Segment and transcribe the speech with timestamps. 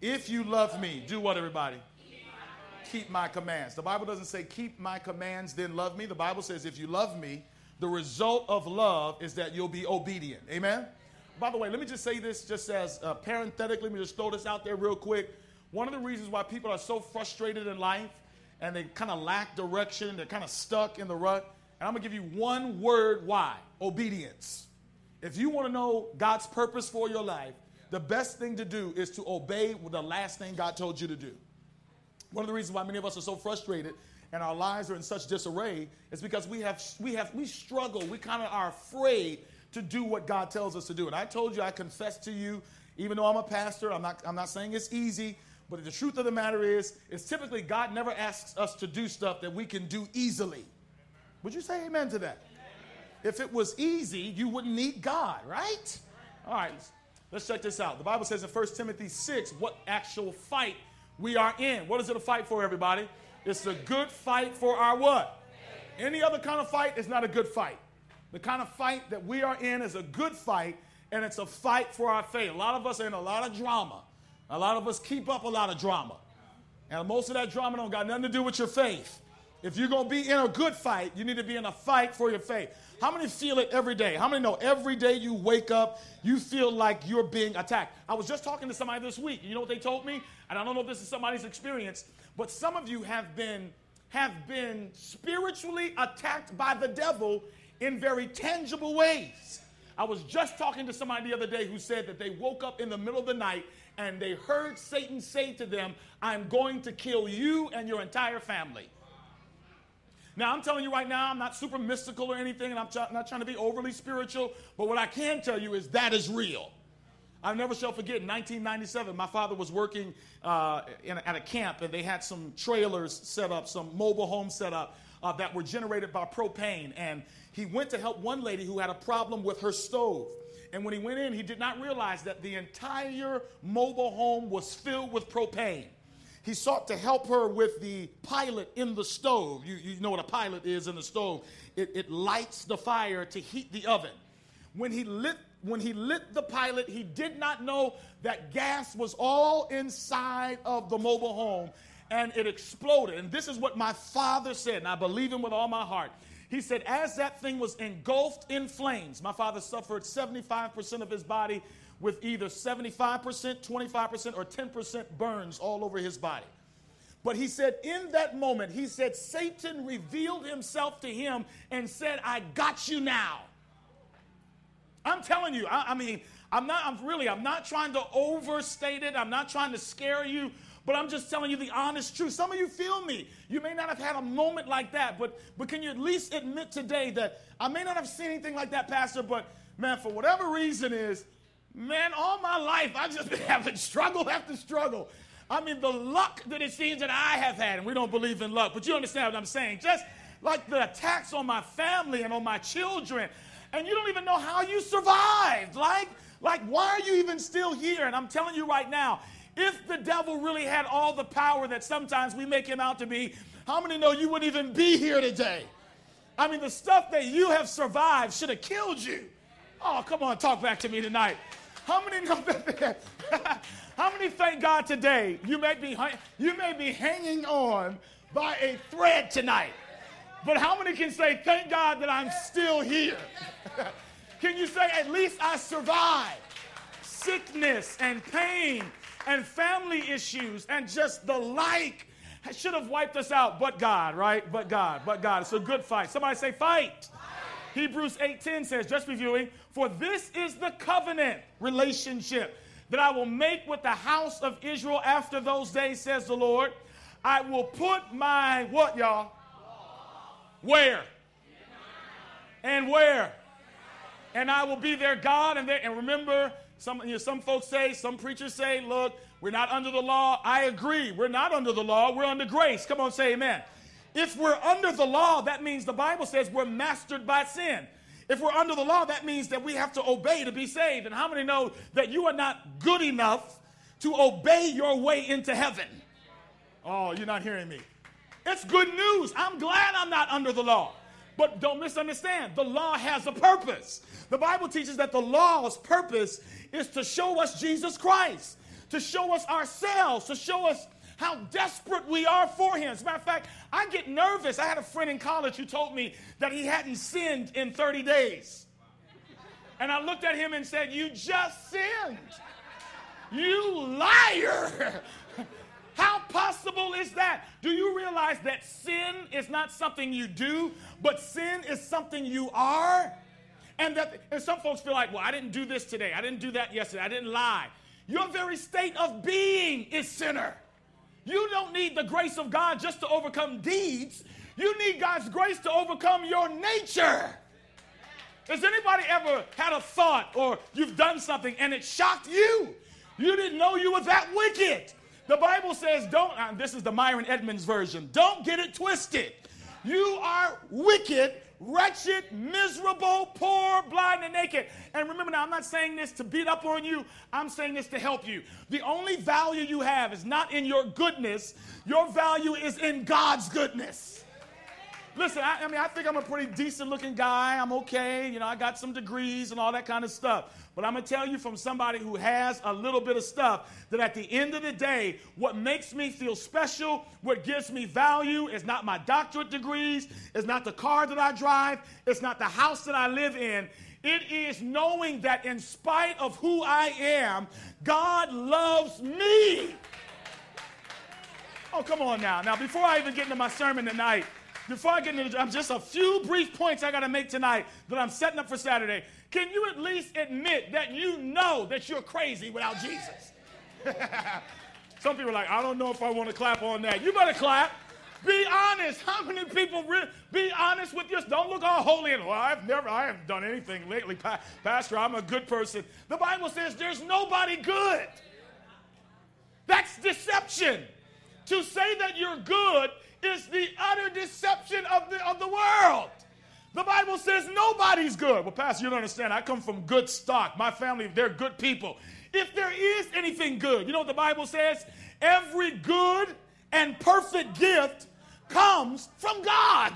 [0.00, 1.76] If you love me, do what, everybody?
[2.90, 3.74] Keep my commands.
[3.74, 6.06] The Bible doesn't say keep my commands, then love me.
[6.06, 7.44] The Bible says if you love me,
[7.80, 10.42] the result of love is that you'll be obedient.
[10.50, 10.86] Amen?
[11.38, 14.16] By the way, let me just say this just as uh, parenthetically, let me just
[14.16, 15.30] throw this out there real quick.
[15.70, 18.10] One of the reasons why people are so frustrated in life
[18.60, 21.54] and they kind of lack direction, they're kind of stuck in the rut.
[21.78, 24.66] And I'm going to give you one word why obedience.
[25.22, 27.54] If you want to know God's purpose for your life,
[27.90, 31.16] the best thing to do is to obey the last thing God told you to
[31.16, 31.32] do.
[32.32, 33.94] One of the reasons why many of us are so frustrated
[34.32, 38.02] and our lives are in such disarray is because we have we have we struggle.
[38.06, 39.40] We kind of are afraid
[39.72, 41.06] to do what God tells us to do.
[41.06, 42.62] And I told you, I confess to you,
[42.96, 45.36] even though I'm a pastor, I'm not I'm not saying it's easy.
[45.68, 49.06] But the truth of the matter is, is typically God never asks us to do
[49.06, 50.64] stuff that we can do easily.
[51.44, 52.38] Would you say amen to that?
[53.22, 55.98] If it was easy, you wouldn't need God, right?
[56.46, 56.72] All right,
[57.32, 57.98] let's check this out.
[57.98, 60.76] The Bible says in 1 Timothy 6 what actual fight
[61.18, 61.86] we are in.
[61.88, 63.08] What is it a fight for, everybody?
[63.44, 65.42] It's a good fight for our what?
[65.98, 67.78] Any other kind of fight is not a good fight.
[68.32, 70.78] The kind of fight that we are in is a good fight,
[71.12, 72.50] and it's a fight for our faith.
[72.50, 74.02] A lot of us are in a lot of drama.
[74.48, 76.16] A lot of us keep up a lot of drama.
[76.90, 79.20] And most of that drama don't got nothing to do with your faith.
[79.62, 81.72] If you're going to be in a good fight, you need to be in a
[81.72, 82.70] fight for your faith.
[83.00, 84.14] How many feel it every day?
[84.14, 87.98] How many know every day you wake up, you feel like you're being attacked?
[88.08, 89.40] I was just talking to somebody this week.
[89.42, 90.22] You know what they told me?
[90.48, 92.04] And I don't know if this is somebody's experience,
[92.38, 93.70] but some of you have been
[94.10, 97.44] have been spiritually attacked by the devil
[97.80, 99.60] in very tangible ways.
[99.96, 102.80] I was just talking to somebody the other day who said that they woke up
[102.80, 103.64] in the middle of the night
[103.98, 108.40] and they heard Satan say to them, I'm going to kill you and your entire
[108.40, 108.88] family.
[110.40, 113.28] Now, I'm telling you right now, I'm not super mystical or anything, and I'm not
[113.28, 116.70] trying to be overly spiritual, but what I can tell you is that is real.
[117.44, 121.82] I never shall forget, in 1997, my father was working uh, in, at a camp,
[121.82, 125.62] and they had some trailers set up, some mobile homes set up uh, that were
[125.62, 126.94] generated by propane.
[126.96, 130.28] And he went to help one lady who had a problem with her stove.
[130.72, 134.74] And when he went in, he did not realize that the entire mobile home was
[134.74, 135.88] filled with propane.
[136.42, 139.64] He sought to help her with the pilot in the stove.
[139.64, 141.44] You, you know what a pilot is in the stove.
[141.76, 144.10] It, it lights the fire to heat the oven.
[144.74, 149.14] When he lit when he lit the pilot, he did not know that gas was
[149.18, 151.70] all inside of the mobile home
[152.10, 153.18] and it exploded.
[153.18, 156.10] And this is what my father said, and I believe him with all my heart.
[156.48, 161.22] He said, as that thing was engulfed in flames, my father suffered 75% of his
[161.22, 161.62] body
[162.00, 163.22] with either 75%,
[163.66, 166.46] 25%, or 10% burns all over his body.
[167.22, 172.20] But he said, in that moment, he said, Satan revealed himself to him and said,
[172.24, 173.42] I got you now.
[175.04, 179.02] I'm telling you, I, I mean, I'm not, I'm really, I'm not trying to overstate
[179.02, 179.14] it.
[179.16, 180.50] I'm not trying to scare you.
[180.86, 182.32] But I'm just telling you the honest truth.
[182.32, 183.28] Some of you feel me.
[183.48, 186.32] You may not have had a moment like that, but, but can you at least
[186.32, 189.44] admit today that I may not have seen anything like that, Pastor, but
[189.76, 191.26] man, for whatever reason is,
[191.74, 195.08] man, all my life I've just been having struggle after struggle.
[195.48, 198.40] I mean, the luck that it seems that I have had, and we don't believe
[198.40, 199.80] in luck, but you understand what I'm saying.
[199.82, 200.04] Just
[200.42, 203.28] like the attacks on my family and on my children,
[203.72, 205.74] and you don't even know how you survived.
[205.74, 206.08] Like,
[206.40, 208.04] like, why are you even still here?
[208.04, 209.20] And I'm telling you right now,
[209.56, 213.06] if the devil really had all the power that sometimes we make him out to
[213.06, 213.34] be,
[213.66, 215.64] how many know you wouldn't even be here today?
[216.38, 219.24] I mean, the stuff that you have survived should have killed you.
[219.82, 221.36] Oh, come on, talk back to me tonight.
[221.84, 223.02] How many know that?
[223.96, 225.96] how many thank God today you may be
[226.38, 227.98] you may be hanging on
[228.32, 229.72] by a thread tonight?
[230.44, 233.18] But how many can say thank God that I'm still here?
[234.40, 236.40] can you say at least I survived
[237.02, 238.84] sickness and pain
[239.26, 242.06] and family issues and just the like
[242.52, 244.50] should have wiped us out, but God, right?
[244.50, 245.42] But God, but God.
[245.42, 246.10] It's a good fight.
[246.10, 247.08] Somebody say fight.
[247.12, 247.20] fight.
[247.74, 252.56] Hebrews 8:10 says, just reviewing, for this is the covenant relationship
[252.90, 256.72] that I will make with the house of Israel after those days, says the Lord.
[257.24, 259.32] I will put my what, y'all?
[260.62, 261.02] Where?
[262.62, 263.32] And where?
[264.34, 265.56] And I will be their God.
[265.56, 269.50] And, their, and remember, some, you know, some folks say, some preachers say, look, we're
[269.50, 270.40] not under the law.
[270.44, 271.12] I agree.
[271.12, 272.14] We're not under the law.
[272.14, 272.86] We're under grace.
[272.86, 273.62] Come on, say amen.
[274.14, 277.86] If we're under the law, that means the Bible says we're mastered by sin.
[278.30, 281.04] If we're under the law, that means that we have to obey to be saved.
[281.04, 283.58] And how many know that you are not good enough
[283.98, 285.88] to obey your way into heaven?
[286.84, 287.80] Oh, you're not hearing me.
[288.46, 289.32] It's good news.
[289.34, 290.92] I'm glad I'm not under the law.
[291.36, 294.02] But don't misunderstand, the law has a purpose.
[294.28, 296.40] The Bible teaches that the law's purpose
[296.72, 298.58] is to show us Jesus Christ,
[298.90, 300.86] to show us ourselves, to show us
[301.20, 302.88] how desperate we are for Him.
[302.88, 304.58] As a matter of fact, I get nervous.
[304.58, 308.02] I had a friend in college who told me that he hadn't sinned in 30
[308.02, 308.64] days.
[309.78, 312.18] And I looked at him and said, You just sinned.
[313.30, 315.02] You liar.
[315.94, 317.44] How possible is that?
[317.60, 320.72] Do you realize that sin is not something you do,
[321.02, 323.12] but sin is something you are?
[323.78, 326.12] And that and some folks feel like, well, I didn't do this today.
[326.14, 327.02] I didn't do that yesterday.
[327.02, 327.66] I didn't lie.
[328.06, 330.56] Your very state of being is sinner.
[331.24, 334.24] You don't need the grace of God just to overcome deeds.
[334.56, 337.30] You need God's grace to overcome your nature.
[338.48, 342.74] Has anybody ever had a thought or you've done something and it shocked you?
[343.16, 344.92] You didn't know you were that wicked.
[345.26, 349.32] The Bible says, don't, uh, this is the Myron Edmonds version, don't get it twisted.
[349.84, 354.66] You are wicked, wretched, miserable, poor, blind, and naked.
[354.94, 357.86] And remember now, I'm not saying this to beat up on you, I'm saying this
[357.88, 358.42] to help you.
[358.70, 361.54] The only value you have is not in your goodness,
[361.84, 364.24] your value is in God's goodness.
[365.16, 367.58] Listen, I, I, mean, I think I'm a pretty decent looking guy.
[367.58, 368.30] I'm okay.
[368.30, 370.68] You know, I got some degrees and all that kind of stuff.
[370.76, 373.70] But I'm going to tell you from somebody who has a little bit of stuff
[373.90, 377.86] that at the end of the day, what makes me feel special, what gives me
[377.86, 382.38] value is not my doctorate degrees, it's not the car that I drive, it's not
[382.38, 383.68] the house that I live in.
[384.02, 387.48] It is knowing that in spite of who I am,
[387.82, 389.74] God loves me.
[391.72, 392.40] Oh, come on now.
[392.42, 394.24] Now, before I even get into my sermon tonight,
[394.70, 397.66] before I get into I'm just a few brief points I got to make tonight
[397.88, 399.04] that I'm setting up for Saturday.
[399.30, 403.32] Can you at least admit that you know that you're crazy without Jesus?
[405.00, 407.02] Some people are like, I don't know if I want to clap on that.
[407.02, 407.72] You better clap.
[408.24, 409.00] Be honest.
[409.00, 411.30] How many people re- be honest with yourself?
[411.30, 414.98] Don't look all holy and well, I've never, I haven't done anything lately, pa- Pastor.
[414.98, 415.84] I'm a good person.
[416.08, 418.06] The Bible says there's nobody good.
[419.66, 420.82] That's deception.
[421.46, 422.90] To say that you're good
[423.22, 426.10] is the utter deception of the, of the world.
[426.74, 428.44] The Bible says nobody's good.
[428.44, 429.32] Well, Pastor, you don't understand.
[429.32, 430.56] I come from good stock.
[430.56, 431.96] My family, they're good people.
[432.32, 434.86] If there is anything good, you know what the Bible says?
[435.20, 436.28] Every good
[436.72, 438.06] and perfect gift
[438.48, 439.92] comes from God.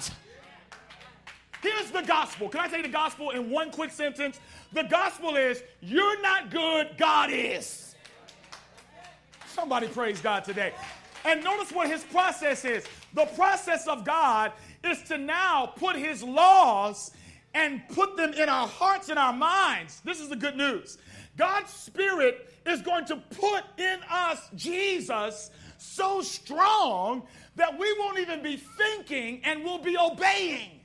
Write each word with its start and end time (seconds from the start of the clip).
Here's 1.63 1.91
the 1.91 2.03
gospel. 2.03 2.49
Can 2.49 2.61
I 2.61 2.77
you 2.77 2.83
the 2.83 2.89
gospel 2.89 3.31
in 3.31 3.51
one 3.51 3.71
quick 3.71 3.91
sentence? 3.91 4.39
The 4.73 4.83
gospel 4.83 5.37
is 5.37 5.63
you're 5.81 6.21
not 6.21 6.51
good, 6.51 6.91
God 6.99 7.31
is. 7.33 7.95
Somebody 9.47 9.87
praise 9.87 10.21
God 10.21 10.45
today. 10.45 10.73
And 11.25 11.43
notice 11.43 11.73
what 11.73 11.89
his 11.89 12.05
process 12.05 12.65
is. 12.65 12.85
The 13.15 13.27
process 13.27 13.87
of 13.87 14.05
God 14.05 14.53
is 14.83 15.03
to 15.05 15.17
now 15.17 15.73
put 15.77 15.97
his 15.97 16.23
laws 16.23 17.13
and 17.55 17.89
put 17.89 18.17
them 18.17 18.35
in 18.35 18.49
our 18.49 18.67
hearts 18.67 19.09
and 19.09 19.19
our 19.19 19.33
minds. 19.33 20.01
This 20.05 20.21
is 20.21 20.29
the 20.29 20.37
good 20.37 20.57
news. 20.57 20.99
God's 21.37 21.71
Spirit 21.71 22.53
is 22.67 22.83
going 22.83 23.05
to 23.07 23.17
put 23.17 23.65
in 23.79 24.01
us 24.11 24.41
Jesus 24.57 25.51
so 25.79 26.23
strong 26.23 27.23
that 27.57 27.79
we 27.79 27.93
won't 27.99 28.19
even 28.19 28.43
be 28.43 28.57
thinking 28.57 29.41
and 29.45 29.63
we'll 29.65 29.79
be 29.79 29.97
obeying. 29.97 30.81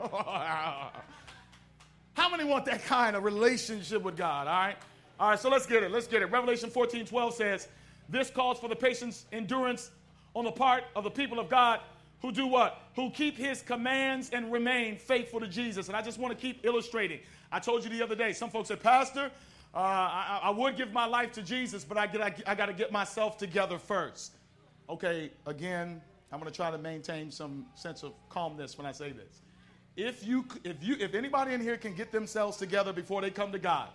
How 2.14 2.28
many 2.30 2.44
want 2.44 2.64
that 2.66 2.84
kind 2.84 3.16
of 3.16 3.24
relationship 3.24 4.02
with 4.02 4.16
God? 4.16 4.46
All 4.46 4.54
right. 4.54 4.76
All 5.18 5.30
right, 5.30 5.38
so 5.38 5.48
let's 5.48 5.66
get 5.66 5.82
it. 5.82 5.90
Let's 5.90 6.06
get 6.06 6.22
it. 6.22 6.26
Revelation 6.26 6.70
14 6.70 7.06
12 7.06 7.34
says, 7.34 7.68
This 8.08 8.30
calls 8.30 8.58
for 8.58 8.68
the 8.68 8.76
patience, 8.76 9.26
endurance 9.32 9.90
on 10.34 10.44
the 10.44 10.52
part 10.52 10.84
of 10.96 11.04
the 11.04 11.10
people 11.10 11.38
of 11.38 11.48
God 11.48 11.80
who 12.24 12.32
do 12.32 12.46
what? 12.46 12.80
Who 12.96 13.10
keep 13.10 13.36
his 13.36 13.60
commands 13.60 14.30
and 14.32 14.50
remain 14.50 14.96
faithful 14.96 15.40
to 15.40 15.46
Jesus. 15.46 15.88
And 15.88 15.96
I 15.96 16.00
just 16.00 16.18
want 16.18 16.32
to 16.32 16.40
keep 16.40 16.64
illustrating. 16.64 17.20
I 17.52 17.60
told 17.60 17.84
you 17.84 17.90
the 17.90 18.02
other 18.02 18.14
day, 18.14 18.32
some 18.32 18.48
folks 18.48 18.68
said, 18.68 18.82
Pastor, 18.82 19.30
uh, 19.74 19.78
I, 19.78 20.40
I, 20.44 20.50
would 20.50 20.76
give 20.76 20.90
my 20.90 21.04
life 21.04 21.32
to 21.32 21.42
Jesus, 21.42 21.84
but 21.84 21.98
I, 21.98 22.06
get, 22.06 22.22
I, 22.22 22.34
I 22.46 22.54
got 22.54 22.66
to 22.66 22.72
get 22.72 22.90
myself 22.90 23.36
together 23.36 23.78
first. 23.78 24.36
Okay, 24.88 25.32
again, 25.46 26.00
I'm 26.32 26.40
going 26.40 26.50
to 26.50 26.56
try 26.56 26.70
to 26.70 26.78
maintain 26.78 27.30
some 27.30 27.66
sense 27.74 28.02
of 28.02 28.12
calmness 28.30 28.78
when 28.78 28.86
I 28.86 28.92
say 28.92 29.12
this. 29.12 29.42
If 29.96 30.26
you, 30.26 30.46
if 30.64 30.82
you, 30.82 30.96
if 30.98 31.14
anybody 31.14 31.52
in 31.52 31.60
here 31.60 31.76
can 31.76 31.94
get 31.94 32.10
themselves 32.10 32.56
together 32.56 32.92
before 32.92 33.20
they 33.20 33.30
come 33.30 33.52
to 33.52 33.58
God, 33.58 33.90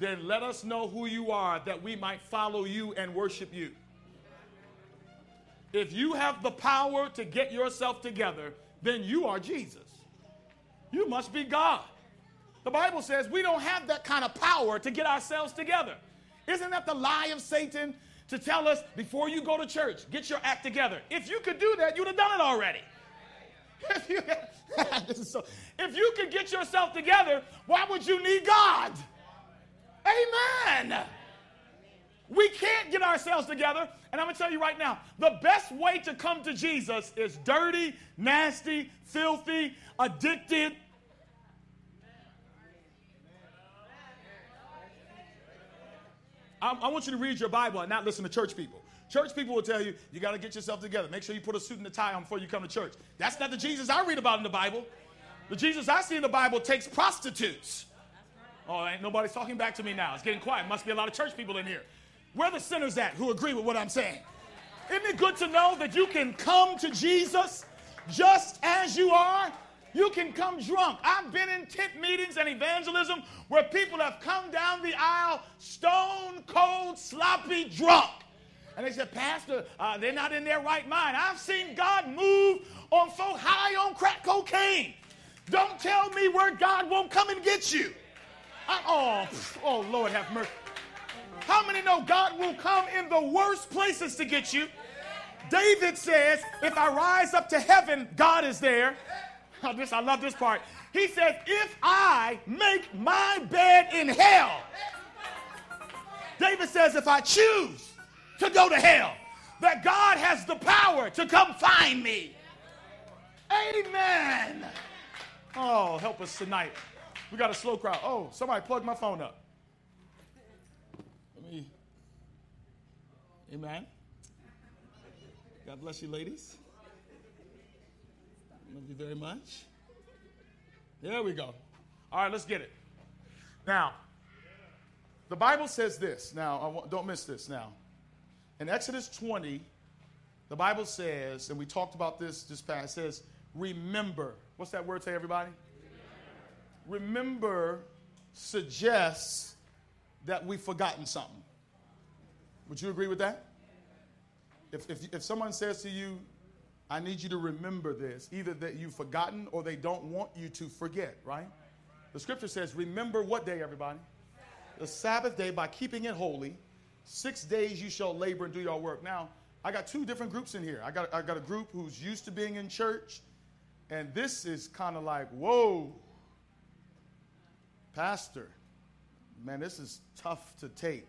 then 0.00 0.26
let 0.26 0.42
us 0.42 0.64
know 0.64 0.88
who 0.88 1.04
you 1.04 1.30
are 1.30 1.60
that 1.66 1.82
we 1.82 1.96
might 1.96 2.22
follow 2.22 2.64
you 2.64 2.94
and 2.94 3.14
worship 3.14 3.52
you. 3.52 3.72
If 5.72 5.92
you 5.92 6.14
have 6.14 6.42
the 6.42 6.50
power 6.50 7.08
to 7.10 7.24
get 7.24 7.52
yourself 7.52 8.00
together, 8.00 8.54
then 8.82 9.04
you 9.04 9.26
are 9.26 9.38
Jesus. 9.38 9.84
You 10.90 11.08
must 11.08 11.32
be 11.32 11.44
God. 11.44 11.82
The 12.64 12.70
Bible 12.70 13.02
says 13.02 13.28
we 13.28 13.42
don't 13.42 13.60
have 13.60 13.86
that 13.88 14.04
kind 14.04 14.24
of 14.24 14.34
power 14.34 14.78
to 14.78 14.90
get 14.90 15.06
ourselves 15.06 15.52
together. 15.52 15.94
Isn't 16.46 16.70
that 16.70 16.86
the 16.86 16.94
lie 16.94 17.26
of 17.26 17.40
Satan 17.40 17.94
to 18.28 18.38
tell 18.38 18.66
us 18.66 18.80
before 18.96 19.28
you 19.28 19.42
go 19.42 19.58
to 19.58 19.66
church, 19.66 20.10
get 20.10 20.30
your 20.30 20.40
act 20.42 20.64
together? 20.64 21.00
If 21.10 21.28
you 21.28 21.40
could 21.40 21.58
do 21.58 21.74
that, 21.78 21.96
you'd 21.96 22.06
have 22.06 22.16
done 22.16 22.40
it 22.40 22.40
already. 22.40 22.80
If 23.90 24.10
you, 24.10 25.24
so, 25.24 25.44
if 25.78 25.96
you 25.96 26.12
could 26.16 26.30
get 26.30 26.52
yourself 26.52 26.92
together, 26.92 27.42
why 27.66 27.86
would 27.88 28.06
you 28.06 28.22
need 28.22 28.44
God? 28.44 28.92
Amen. 30.04 31.04
We 32.28 32.48
can't 32.50 32.90
get 32.90 33.02
ourselves 33.02 33.46
together. 33.46 33.88
And 34.12 34.20
I'm 34.20 34.26
going 34.26 34.34
to 34.34 34.40
tell 34.40 34.52
you 34.52 34.60
right 34.60 34.78
now 34.78 34.98
the 35.18 35.38
best 35.42 35.72
way 35.72 35.98
to 36.00 36.14
come 36.14 36.42
to 36.42 36.52
Jesus 36.52 37.12
is 37.16 37.36
dirty, 37.44 37.94
nasty, 38.16 38.90
filthy, 39.04 39.74
addicted. 39.98 40.74
I, 46.60 46.76
I 46.82 46.88
want 46.88 47.06
you 47.06 47.12
to 47.12 47.18
read 47.18 47.38
your 47.38 47.48
Bible 47.48 47.80
and 47.80 47.88
not 47.88 48.04
listen 48.04 48.24
to 48.24 48.30
church 48.30 48.56
people. 48.56 48.82
Church 49.08 49.34
people 49.34 49.54
will 49.54 49.62
tell 49.62 49.80
you, 49.80 49.94
you 50.12 50.20
got 50.20 50.32
to 50.32 50.38
get 50.38 50.54
yourself 50.54 50.80
together. 50.80 51.08
Make 51.08 51.22
sure 51.22 51.34
you 51.34 51.40
put 51.40 51.56
a 51.56 51.60
suit 51.60 51.78
and 51.78 51.86
a 51.86 51.90
tie 51.90 52.12
on 52.12 52.22
before 52.22 52.38
you 52.38 52.46
come 52.46 52.62
to 52.62 52.68
church. 52.68 52.92
That's 53.16 53.40
not 53.40 53.50
the 53.50 53.56
Jesus 53.56 53.88
I 53.88 54.04
read 54.04 54.18
about 54.18 54.38
in 54.38 54.42
the 54.42 54.50
Bible. 54.50 54.84
The 55.48 55.56
Jesus 55.56 55.88
I 55.88 56.02
see 56.02 56.16
in 56.16 56.22
the 56.22 56.28
Bible 56.28 56.60
takes 56.60 56.86
prostitutes. 56.86 57.86
Oh, 58.68 58.86
ain't 58.86 59.00
nobody's 59.00 59.32
talking 59.32 59.56
back 59.56 59.74
to 59.76 59.82
me 59.82 59.94
now. 59.94 60.12
It's 60.14 60.22
getting 60.22 60.40
quiet. 60.40 60.68
Must 60.68 60.84
be 60.84 60.90
a 60.90 60.94
lot 60.94 61.08
of 61.08 61.14
church 61.14 61.34
people 61.34 61.56
in 61.56 61.64
here. 61.64 61.82
Where 62.38 62.52
the 62.52 62.60
sinners 62.60 62.96
at 62.98 63.14
who 63.14 63.32
agree 63.32 63.52
with 63.52 63.64
what 63.64 63.76
I'm 63.76 63.88
saying? 63.88 64.20
Isn't 64.88 65.04
it 65.04 65.16
good 65.16 65.34
to 65.38 65.48
know 65.48 65.74
that 65.80 65.96
you 65.96 66.06
can 66.06 66.34
come 66.34 66.78
to 66.78 66.88
Jesus 66.88 67.64
just 68.08 68.60
as 68.62 68.96
you 68.96 69.10
are? 69.10 69.50
You 69.92 70.08
can 70.10 70.32
come 70.32 70.60
drunk. 70.60 71.00
I've 71.02 71.32
been 71.32 71.48
in 71.48 71.66
tent 71.66 72.00
meetings 72.00 72.36
and 72.36 72.48
evangelism 72.48 73.24
where 73.48 73.64
people 73.64 73.98
have 73.98 74.20
come 74.20 74.52
down 74.52 74.82
the 74.82 74.94
aisle 74.96 75.42
stone 75.58 76.44
cold, 76.46 76.96
sloppy 76.96 77.64
drunk. 77.70 78.08
And 78.76 78.86
they 78.86 78.92
said, 78.92 79.10
Pastor, 79.10 79.64
uh, 79.80 79.98
they're 79.98 80.12
not 80.12 80.32
in 80.32 80.44
their 80.44 80.60
right 80.60 80.88
mind. 80.88 81.16
I've 81.16 81.40
seen 81.40 81.74
God 81.74 82.06
move 82.06 82.60
on 82.92 83.10
folk 83.10 83.36
high 83.36 83.74
on 83.84 83.96
crack 83.96 84.22
cocaine. 84.22 84.94
Don't 85.50 85.76
tell 85.80 86.08
me 86.10 86.28
where 86.28 86.54
God 86.54 86.88
won't 86.88 87.10
come 87.10 87.30
and 87.30 87.42
get 87.42 87.74
you. 87.74 87.92
I, 88.68 88.80
oh, 88.86 89.28
oh, 89.64 89.80
Lord 89.90 90.12
have 90.12 90.32
mercy. 90.32 90.50
How 91.48 91.66
many 91.66 91.80
know 91.80 92.02
God 92.02 92.38
will 92.38 92.52
come 92.54 92.84
in 92.96 93.08
the 93.08 93.22
worst 93.22 93.70
places 93.70 94.14
to 94.16 94.26
get 94.26 94.52
you? 94.52 94.68
David 95.50 95.96
says, 95.96 96.42
if 96.62 96.76
I 96.76 96.94
rise 96.94 97.32
up 97.32 97.48
to 97.48 97.58
heaven, 97.58 98.06
God 98.16 98.44
is 98.44 98.60
there. 98.60 98.94
This, 99.74 99.92
I 99.94 100.00
love 100.00 100.20
this 100.20 100.34
part. 100.34 100.60
He 100.92 101.08
says, 101.08 101.36
if 101.46 101.74
I 101.82 102.38
make 102.46 102.94
my 102.94 103.40
bed 103.50 103.88
in 103.94 104.08
hell, 104.08 104.60
David 106.38 106.68
says, 106.68 106.94
if 106.94 107.08
I 107.08 107.20
choose 107.20 107.92
to 108.40 108.50
go 108.50 108.68
to 108.68 108.76
hell, 108.76 109.14
that 109.62 109.82
God 109.82 110.18
has 110.18 110.44
the 110.44 110.56
power 110.56 111.08
to 111.10 111.26
come 111.26 111.54
find 111.54 112.02
me. 112.02 112.36
Amen. 113.50 114.66
Oh, 115.56 115.96
help 115.96 116.20
us 116.20 116.36
tonight. 116.36 116.72
We 117.32 117.38
got 117.38 117.50
a 117.50 117.54
slow 117.54 117.78
crowd. 117.78 118.00
Oh, 118.04 118.28
somebody 118.32 118.60
plug 118.66 118.84
my 118.84 118.94
phone 118.94 119.22
up. 119.22 119.42
Let 121.34 121.50
me. 121.50 121.66
Amen. 123.52 123.86
God 125.66 125.80
bless 125.80 126.02
you, 126.02 126.08
ladies. 126.08 126.56
Love 128.74 128.82
you 128.86 128.94
very 128.94 129.14
much. 129.14 129.64
There 131.00 131.22
we 131.22 131.32
go. 131.32 131.54
All 132.12 132.22
right, 132.22 132.30
let's 132.30 132.44
get 132.44 132.60
it. 132.60 132.70
Now, 133.66 133.92
the 135.30 135.36
Bible 135.36 135.66
says 135.66 135.98
this. 135.98 136.34
Now, 136.34 136.84
don't 136.90 137.06
miss 137.06 137.24
this 137.24 137.48
now. 137.48 137.72
In 138.60 138.68
Exodus 138.68 139.08
20, 139.08 139.62
the 140.50 140.56
Bible 140.56 140.84
says, 140.84 141.48
and 141.48 141.58
we 141.58 141.64
talked 141.64 141.94
about 141.94 142.20
this 142.20 142.42
just 142.42 142.66
past, 142.66 142.94
says, 142.94 143.22
remember. 143.54 144.34
What's 144.56 144.72
that 144.72 144.84
word 144.84 145.02
say, 145.04 145.14
everybody? 145.14 145.50
Remember, 146.86 147.06
remember 147.06 147.80
suggests 148.34 149.54
that 150.26 150.44
we've 150.44 150.60
forgotten 150.60 151.06
something. 151.06 151.37
Would 152.68 152.80
you 152.82 152.90
agree 152.90 153.08
with 153.08 153.18
that? 153.18 153.46
If, 154.72 154.88
if, 154.90 155.12
if 155.12 155.22
someone 155.22 155.52
says 155.52 155.82
to 155.82 155.88
you, 155.88 156.18
I 156.90 157.00
need 157.00 157.22
you 157.22 157.28
to 157.30 157.36
remember 157.36 157.92
this, 157.92 158.28
either 158.32 158.54
that 158.54 158.76
you've 158.76 158.94
forgotten 158.94 159.48
or 159.52 159.62
they 159.62 159.76
don't 159.76 160.04
want 160.04 160.30
you 160.36 160.48
to 160.50 160.64
forget, 160.68 161.16
right? 161.24 161.46
The 162.12 162.20
scripture 162.20 162.48
says, 162.48 162.74
remember 162.74 163.22
what 163.22 163.44
day, 163.44 163.62
everybody? 163.62 163.98
The 164.78 164.86
Sabbath 164.86 165.36
day 165.36 165.50
by 165.50 165.66
keeping 165.66 166.04
it 166.04 166.14
holy. 166.14 166.56
Six 167.04 167.44
days 167.44 167.82
you 167.82 167.90
shall 167.90 168.16
labor 168.16 168.44
and 168.44 168.54
do 168.54 168.60
your 168.60 168.78
work. 168.80 169.02
Now, 169.02 169.28
I 169.64 169.72
got 169.72 169.86
two 169.86 170.04
different 170.04 170.32
groups 170.32 170.54
in 170.54 170.62
here. 170.62 170.80
I 170.84 170.90
got, 170.90 171.12
I 171.12 171.22
got 171.22 171.36
a 171.36 171.40
group 171.40 171.68
who's 171.72 172.02
used 172.02 172.24
to 172.26 172.30
being 172.30 172.56
in 172.56 172.68
church, 172.68 173.20
and 173.90 174.12
this 174.14 174.44
is 174.44 174.68
kind 174.68 174.96
of 174.96 175.02
like, 175.02 175.28
whoa, 175.30 175.94
Pastor, 177.94 178.50
man, 179.44 179.60
this 179.60 179.78
is 179.78 180.00
tough 180.16 180.54
to 180.60 180.68
take. 180.68 181.06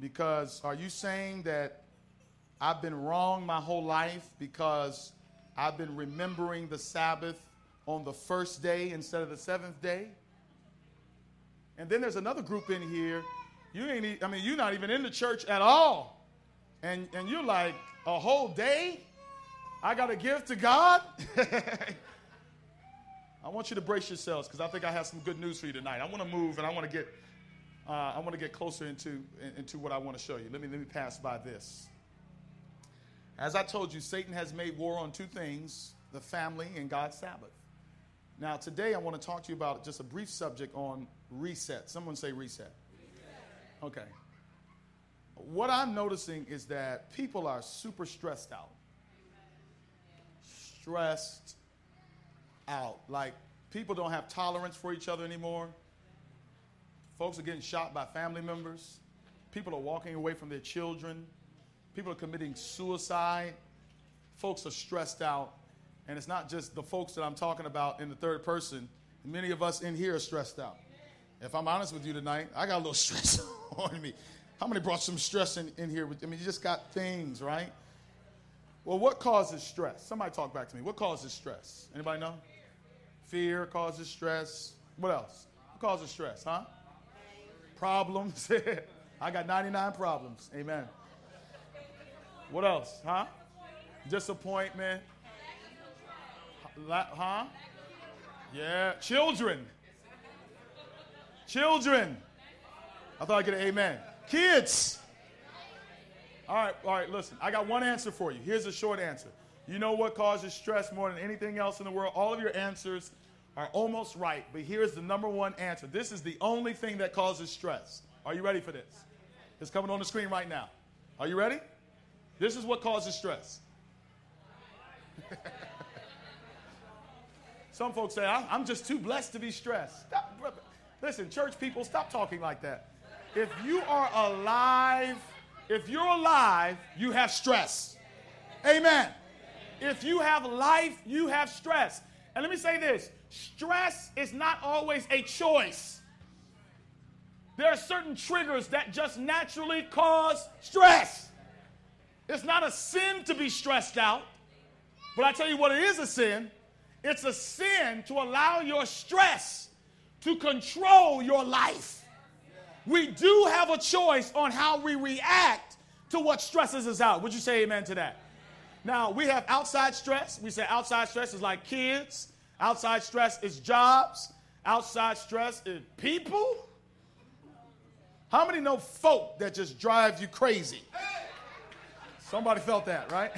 Because 0.00 0.60
are 0.64 0.74
you 0.74 0.88
saying 0.88 1.42
that 1.42 1.82
I've 2.60 2.80
been 2.82 2.94
wrong 2.94 3.44
my 3.44 3.60
whole 3.60 3.84
life 3.84 4.28
because 4.38 5.12
I've 5.56 5.76
been 5.76 5.94
remembering 5.96 6.68
the 6.68 6.78
Sabbath 6.78 7.40
on 7.86 8.04
the 8.04 8.12
first 8.12 8.62
day 8.62 8.90
instead 8.90 9.22
of 9.22 9.30
the 9.30 9.36
seventh 9.36 9.80
day? 9.82 10.08
And 11.78 11.88
then 11.88 12.00
there's 12.00 12.16
another 12.16 12.42
group 12.42 12.70
in 12.70 12.82
here. 12.82 13.22
You 13.72 13.86
ain't, 13.86 14.22
I 14.22 14.26
mean, 14.28 14.42
you're 14.44 14.56
not 14.56 14.74
even 14.74 14.90
in 14.90 15.02
the 15.02 15.10
church 15.10 15.44
at 15.44 15.62
all. 15.62 16.26
And, 16.82 17.08
and 17.12 17.28
you're 17.28 17.42
like, 17.42 17.74
a 18.06 18.18
whole 18.18 18.48
day? 18.48 19.00
I 19.82 19.94
got 19.94 20.06
to 20.06 20.16
give 20.16 20.44
to 20.46 20.56
God? 20.56 21.02
I 23.44 23.48
want 23.48 23.70
you 23.70 23.74
to 23.76 23.80
brace 23.80 24.10
yourselves 24.10 24.48
because 24.48 24.60
I 24.60 24.66
think 24.66 24.84
I 24.84 24.90
have 24.90 25.06
some 25.06 25.20
good 25.20 25.38
news 25.38 25.60
for 25.60 25.66
you 25.66 25.72
tonight. 25.72 26.00
I 26.00 26.06
want 26.06 26.18
to 26.18 26.28
move 26.28 26.58
and 26.58 26.66
I 26.66 26.72
want 26.72 26.90
to 26.90 26.96
get, 26.96 27.06
uh, 27.88 28.12
I 28.14 28.18
want 28.18 28.32
to 28.32 28.38
get 28.38 28.52
closer 28.52 28.86
into, 28.86 29.22
into 29.56 29.78
what 29.78 29.92
I 29.92 29.98
want 29.98 30.16
to 30.16 30.22
show 30.22 30.36
you. 30.36 30.46
Let 30.52 30.60
me, 30.60 30.68
let 30.68 30.78
me 30.78 30.84
pass 30.84 31.18
by 31.18 31.38
this. 31.38 31.86
As 33.38 33.54
I 33.54 33.62
told 33.62 33.94
you, 33.94 34.00
Satan 34.00 34.32
has 34.34 34.52
made 34.52 34.76
war 34.76 34.98
on 34.98 35.12
two 35.12 35.26
things 35.26 35.94
the 36.12 36.20
family 36.20 36.68
and 36.76 36.88
God's 36.88 37.16
Sabbath. 37.16 37.50
Now, 38.40 38.56
today 38.56 38.94
I 38.94 38.98
want 38.98 39.20
to 39.20 39.26
talk 39.26 39.42
to 39.44 39.48
you 39.50 39.56
about 39.56 39.84
just 39.84 40.00
a 40.00 40.04
brief 40.04 40.28
subject 40.28 40.74
on 40.74 41.06
reset. 41.30 41.90
Someone 41.90 42.16
say 42.16 42.32
reset. 42.32 42.72
reset. 42.98 43.82
Okay. 43.82 44.08
What 45.34 45.70
I'm 45.70 45.94
noticing 45.94 46.46
is 46.48 46.66
that 46.66 47.12
people 47.14 47.46
are 47.46 47.62
super 47.62 48.06
stressed 48.06 48.52
out. 48.52 48.70
Stressed 50.80 51.56
out. 52.66 53.00
Like 53.08 53.34
people 53.70 53.94
don't 53.94 54.12
have 54.12 54.28
tolerance 54.28 54.76
for 54.76 54.92
each 54.92 55.08
other 55.08 55.24
anymore. 55.24 55.68
Folks 57.18 57.36
are 57.36 57.42
getting 57.42 57.60
shot 57.60 57.92
by 57.92 58.04
family 58.04 58.40
members. 58.40 59.00
People 59.50 59.74
are 59.74 59.80
walking 59.80 60.14
away 60.14 60.34
from 60.34 60.48
their 60.48 60.60
children. 60.60 61.26
People 61.96 62.12
are 62.12 62.16
committing 62.16 62.54
suicide. 62.54 63.54
Folks 64.36 64.64
are 64.66 64.70
stressed 64.70 65.20
out. 65.20 65.54
And 66.06 66.16
it's 66.16 66.28
not 66.28 66.48
just 66.48 66.76
the 66.76 66.82
folks 66.82 67.14
that 67.14 67.24
I'm 67.24 67.34
talking 67.34 67.66
about 67.66 68.00
in 68.00 68.08
the 68.08 68.14
third 68.14 68.44
person. 68.44 68.88
Many 69.24 69.50
of 69.50 69.64
us 69.64 69.82
in 69.82 69.96
here 69.96 70.14
are 70.14 70.20
stressed 70.20 70.60
out. 70.60 70.76
If 71.42 71.56
I'm 71.56 71.66
honest 71.66 71.92
with 71.92 72.06
you 72.06 72.12
tonight, 72.12 72.48
I 72.54 72.66
got 72.66 72.76
a 72.76 72.78
little 72.78 72.94
stress 72.94 73.44
on 73.76 74.00
me. 74.00 74.14
How 74.60 74.68
many 74.68 74.80
brought 74.80 75.02
some 75.02 75.18
stress 75.18 75.56
in, 75.56 75.72
in 75.76 75.90
here? 75.90 76.06
I 76.06 76.26
mean, 76.26 76.38
you 76.38 76.44
just 76.44 76.62
got 76.62 76.92
things, 76.92 77.42
right? 77.42 77.72
Well, 78.84 79.00
what 79.00 79.18
causes 79.18 79.62
stress? 79.64 80.06
Somebody 80.06 80.30
talk 80.30 80.54
back 80.54 80.68
to 80.68 80.76
me. 80.76 80.82
What 80.82 80.94
causes 80.94 81.32
stress? 81.32 81.88
Anybody 81.94 82.20
know? 82.20 82.34
Fear 83.26 83.66
causes 83.66 84.08
stress. 84.08 84.74
What 84.96 85.10
else? 85.10 85.46
What 85.72 85.80
causes 85.80 86.10
stress, 86.10 86.44
huh? 86.44 86.62
Problems. 87.78 88.50
I 89.20 89.30
got 89.30 89.46
99 89.46 89.92
problems. 89.92 90.50
Amen. 90.54 90.84
What 92.50 92.64
else, 92.64 93.00
huh? 93.04 93.26
Disappointment. 94.08 95.02
Huh? 96.88 97.44
Yeah. 98.54 98.94
Children. 98.94 99.66
Children. 101.46 102.16
I 103.20 103.24
thought 103.24 103.38
I'd 103.38 103.44
get 103.44 103.54
an 103.54 103.60
amen. 103.60 103.98
Kids. 104.28 104.98
All 106.48 106.56
right, 106.56 106.74
all 106.84 106.92
right, 106.92 107.10
listen. 107.10 107.36
I 107.42 107.50
got 107.50 107.66
one 107.66 107.82
answer 107.82 108.10
for 108.10 108.32
you. 108.32 108.38
Here's 108.44 108.66
a 108.66 108.72
short 108.72 109.00
answer. 109.00 109.28
You 109.66 109.78
know 109.78 109.92
what 109.92 110.14
causes 110.14 110.54
stress 110.54 110.92
more 110.92 111.10
than 111.10 111.18
anything 111.18 111.58
else 111.58 111.78
in 111.78 111.84
the 111.84 111.90
world? 111.90 112.12
All 112.14 112.32
of 112.32 112.40
your 112.40 112.56
answers 112.56 113.10
are 113.58 113.68
almost 113.72 114.14
right, 114.14 114.44
but 114.52 114.60
here's 114.60 114.92
the 114.92 115.02
number 115.02 115.28
one 115.28 115.52
answer. 115.58 115.88
This 115.88 116.12
is 116.12 116.22
the 116.22 116.36
only 116.40 116.72
thing 116.72 116.98
that 116.98 117.12
causes 117.12 117.50
stress. 117.50 118.02
Are 118.24 118.32
you 118.32 118.40
ready 118.40 118.60
for 118.60 118.70
this? 118.70 119.04
It's 119.60 119.68
coming 119.68 119.90
on 119.90 119.98
the 119.98 120.04
screen 120.04 120.28
right 120.28 120.48
now. 120.48 120.70
Are 121.18 121.26
you 121.26 121.34
ready? 121.34 121.58
This 122.38 122.54
is 122.54 122.64
what 122.64 122.82
causes 122.82 123.16
stress. 123.16 123.58
Some 127.72 127.92
folks 127.92 128.14
say, 128.14 128.24
I'm 128.24 128.64
just 128.64 128.86
too 128.86 128.96
blessed 128.96 129.32
to 129.32 129.40
be 129.40 129.50
stressed. 129.50 130.06
Stop, 130.06 130.40
listen, 131.02 131.28
church 131.28 131.58
people, 131.58 131.82
stop 131.82 132.12
talking 132.12 132.40
like 132.40 132.62
that. 132.62 132.92
If 133.34 133.48
you 133.64 133.82
are 133.88 134.08
alive, 134.14 135.16
if 135.68 135.88
you're 135.88 136.06
alive, 136.06 136.76
you 136.96 137.10
have 137.10 137.32
stress. 137.32 137.96
Amen. 138.64 139.10
If 139.80 140.04
you 140.04 140.20
have 140.20 140.46
life, 140.46 140.96
you 141.04 141.26
have 141.26 141.50
stress. 141.50 142.02
And 142.36 142.42
let 142.44 142.52
me 142.52 142.56
say 142.56 142.78
this 142.78 143.10
stress 143.30 144.10
is 144.16 144.32
not 144.32 144.58
always 144.62 145.06
a 145.10 145.22
choice. 145.22 146.00
There 147.56 147.66
are 147.66 147.76
certain 147.76 148.14
triggers 148.14 148.68
that 148.68 148.92
just 148.92 149.18
naturally 149.18 149.82
cause 149.90 150.48
stress. 150.60 151.28
It's 152.28 152.44
not 152.44 152.62
a 152.62 152.70
sin 152.70 153.24
to 153.24 153.34
be 153.34 153.48
stressed 153.48 153.98
out, 153.98 154.22
but 155.16 155.24
I 155.24 155.32
tell 155.32 155.48
you 155.48 155.56
what, 155.56 155.72
it 155.72 155.82
is 155.82 155.98
a 155.98 156.06
sin. 156.06 156.50
It's 157.02 157.24
a 157.24 157.32
sin 157.32 158.04
to 158.06 158.14
allow 158.14 158.60
your 158.60 158.86
stress 158.86 159.68
to 160.20 160.36
control 160.36 161.22
your 161.22 161.44
life. 161.44 162.04
We 162.86 163.08
do 163.08 163.46
have 163.50 163.70
a 163.70 163.78
choice 163.78 164.32
on 164.34 164.50
how 164.50 164.80
we 164.80 164.94
react 164.94 165.76
to 166.10 166.18
what 166.18 166.40
stresses 166.40 166.86
us 166.86 167.00
out. 167.00 167.22
Would 167.22 167.34
you 167.34 167.40
say 167.40 167.62
amen 167.62 167.84
to 167.84 167.94
that? 167.96 168.16
Now, 168.84 169.10
we 169.10 169.26
have 169.26 169.44
outside 169.48 169.94
stress. 169.94 170.40
We 170.40 170.50
say 170.50 170.64
outside 170.68 171.08
stress 171.08 171.34
is 171.34 171.42
like 171.42 171.64
kids, 171.64 172.28
outside 172.60 173.02
stress 173.02 173.42
is 173.42 173.60
jobs, 173.60 174.32
outside 174.64 175.18
stress 175.18 175.62
is 175.66 175.80
people. 175.96 176.68
How 178.30 178.46
many 178.46 178.60
know 178.60 178.76
folk 178.76 179.38
that 179.38 179.54
just 179.54 179.78
drive 179.78 180.20
you 180.20 180.28
crazy? 180.28 180.82
Somebody 182.20 182.60
felt 182.60 182.84
that, 182.86 183.10
right? 183.10 183.32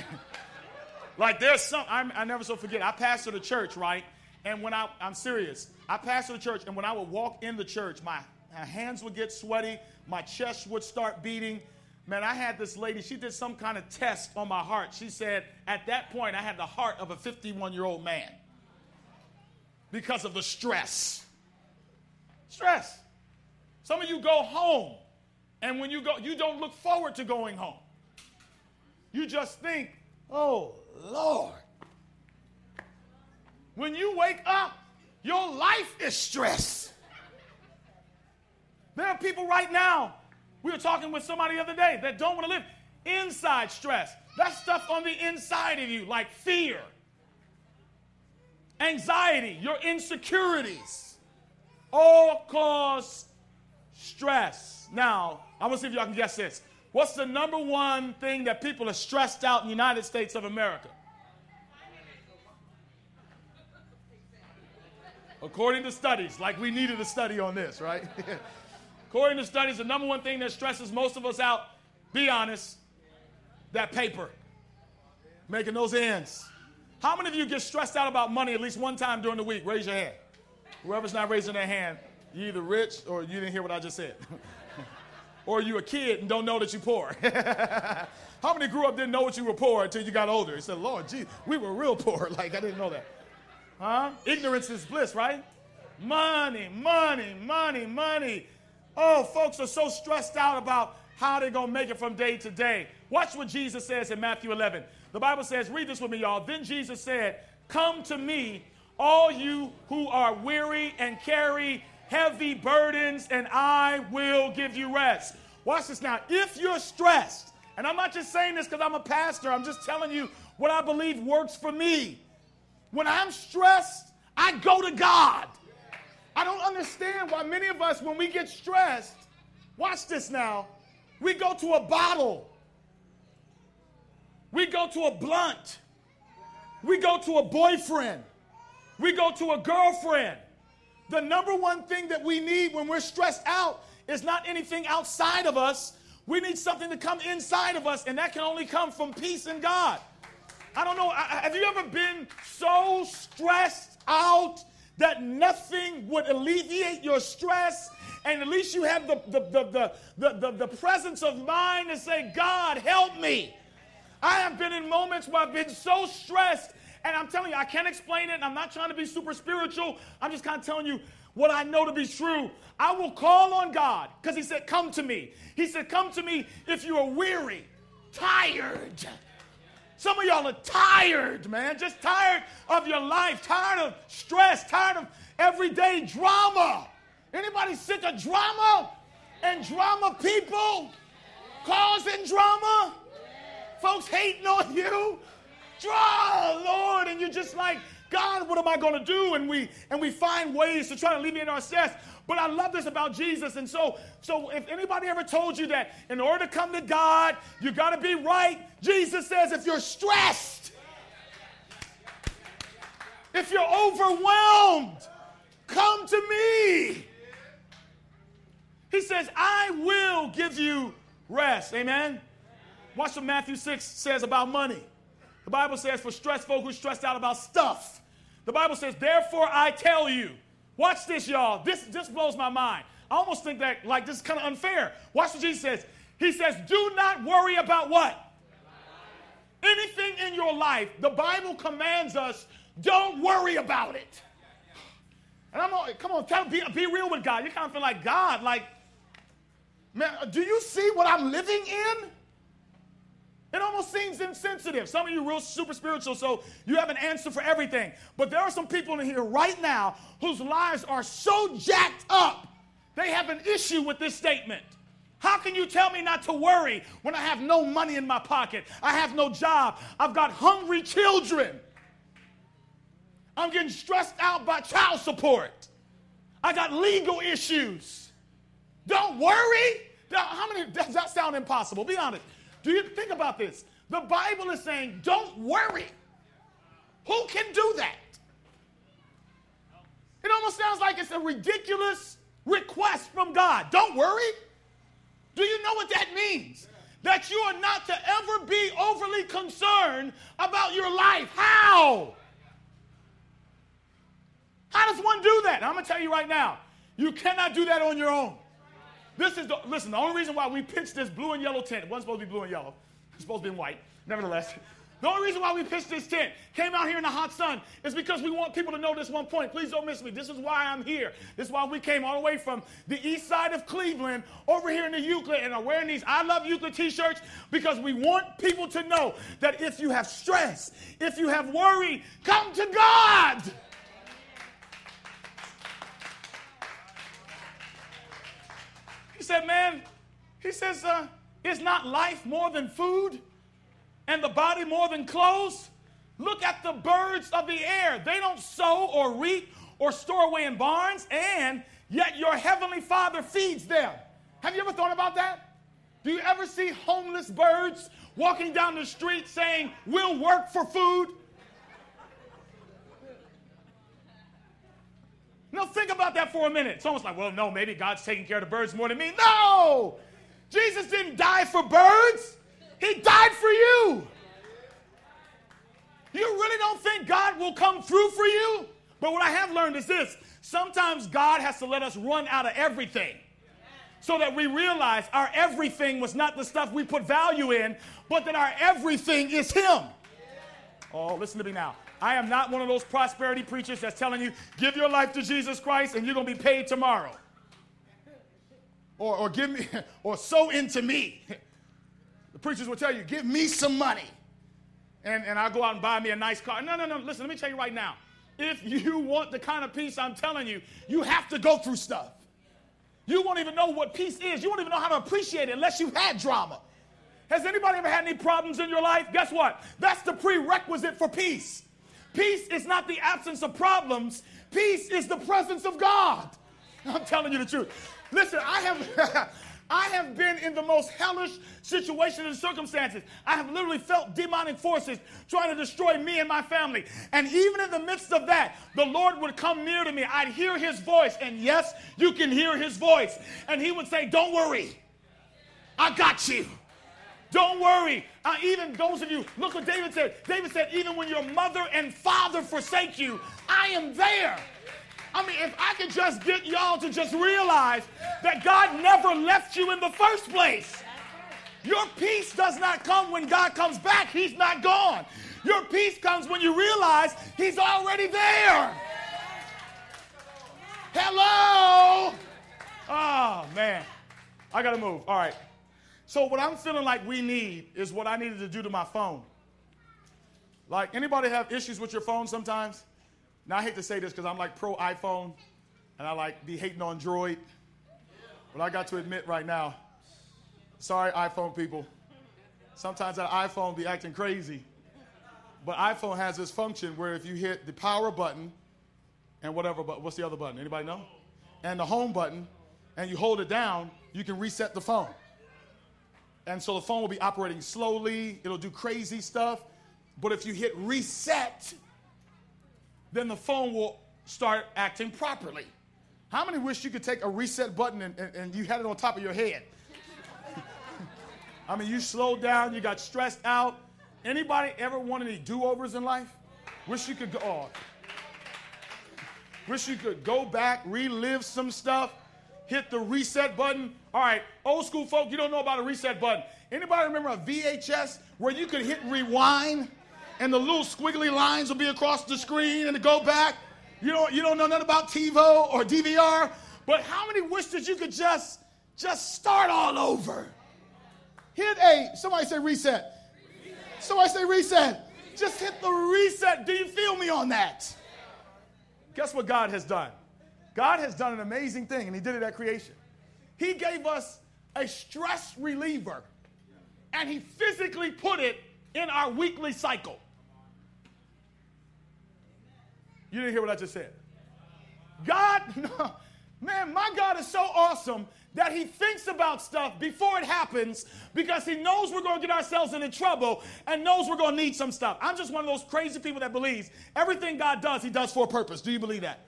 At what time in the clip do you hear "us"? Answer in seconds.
71.25-71.41, 127.81-128.03, 145.57-145.95, 147.87-148.05, 242.17-242.47, 381.83-381.97, 564.07-564.41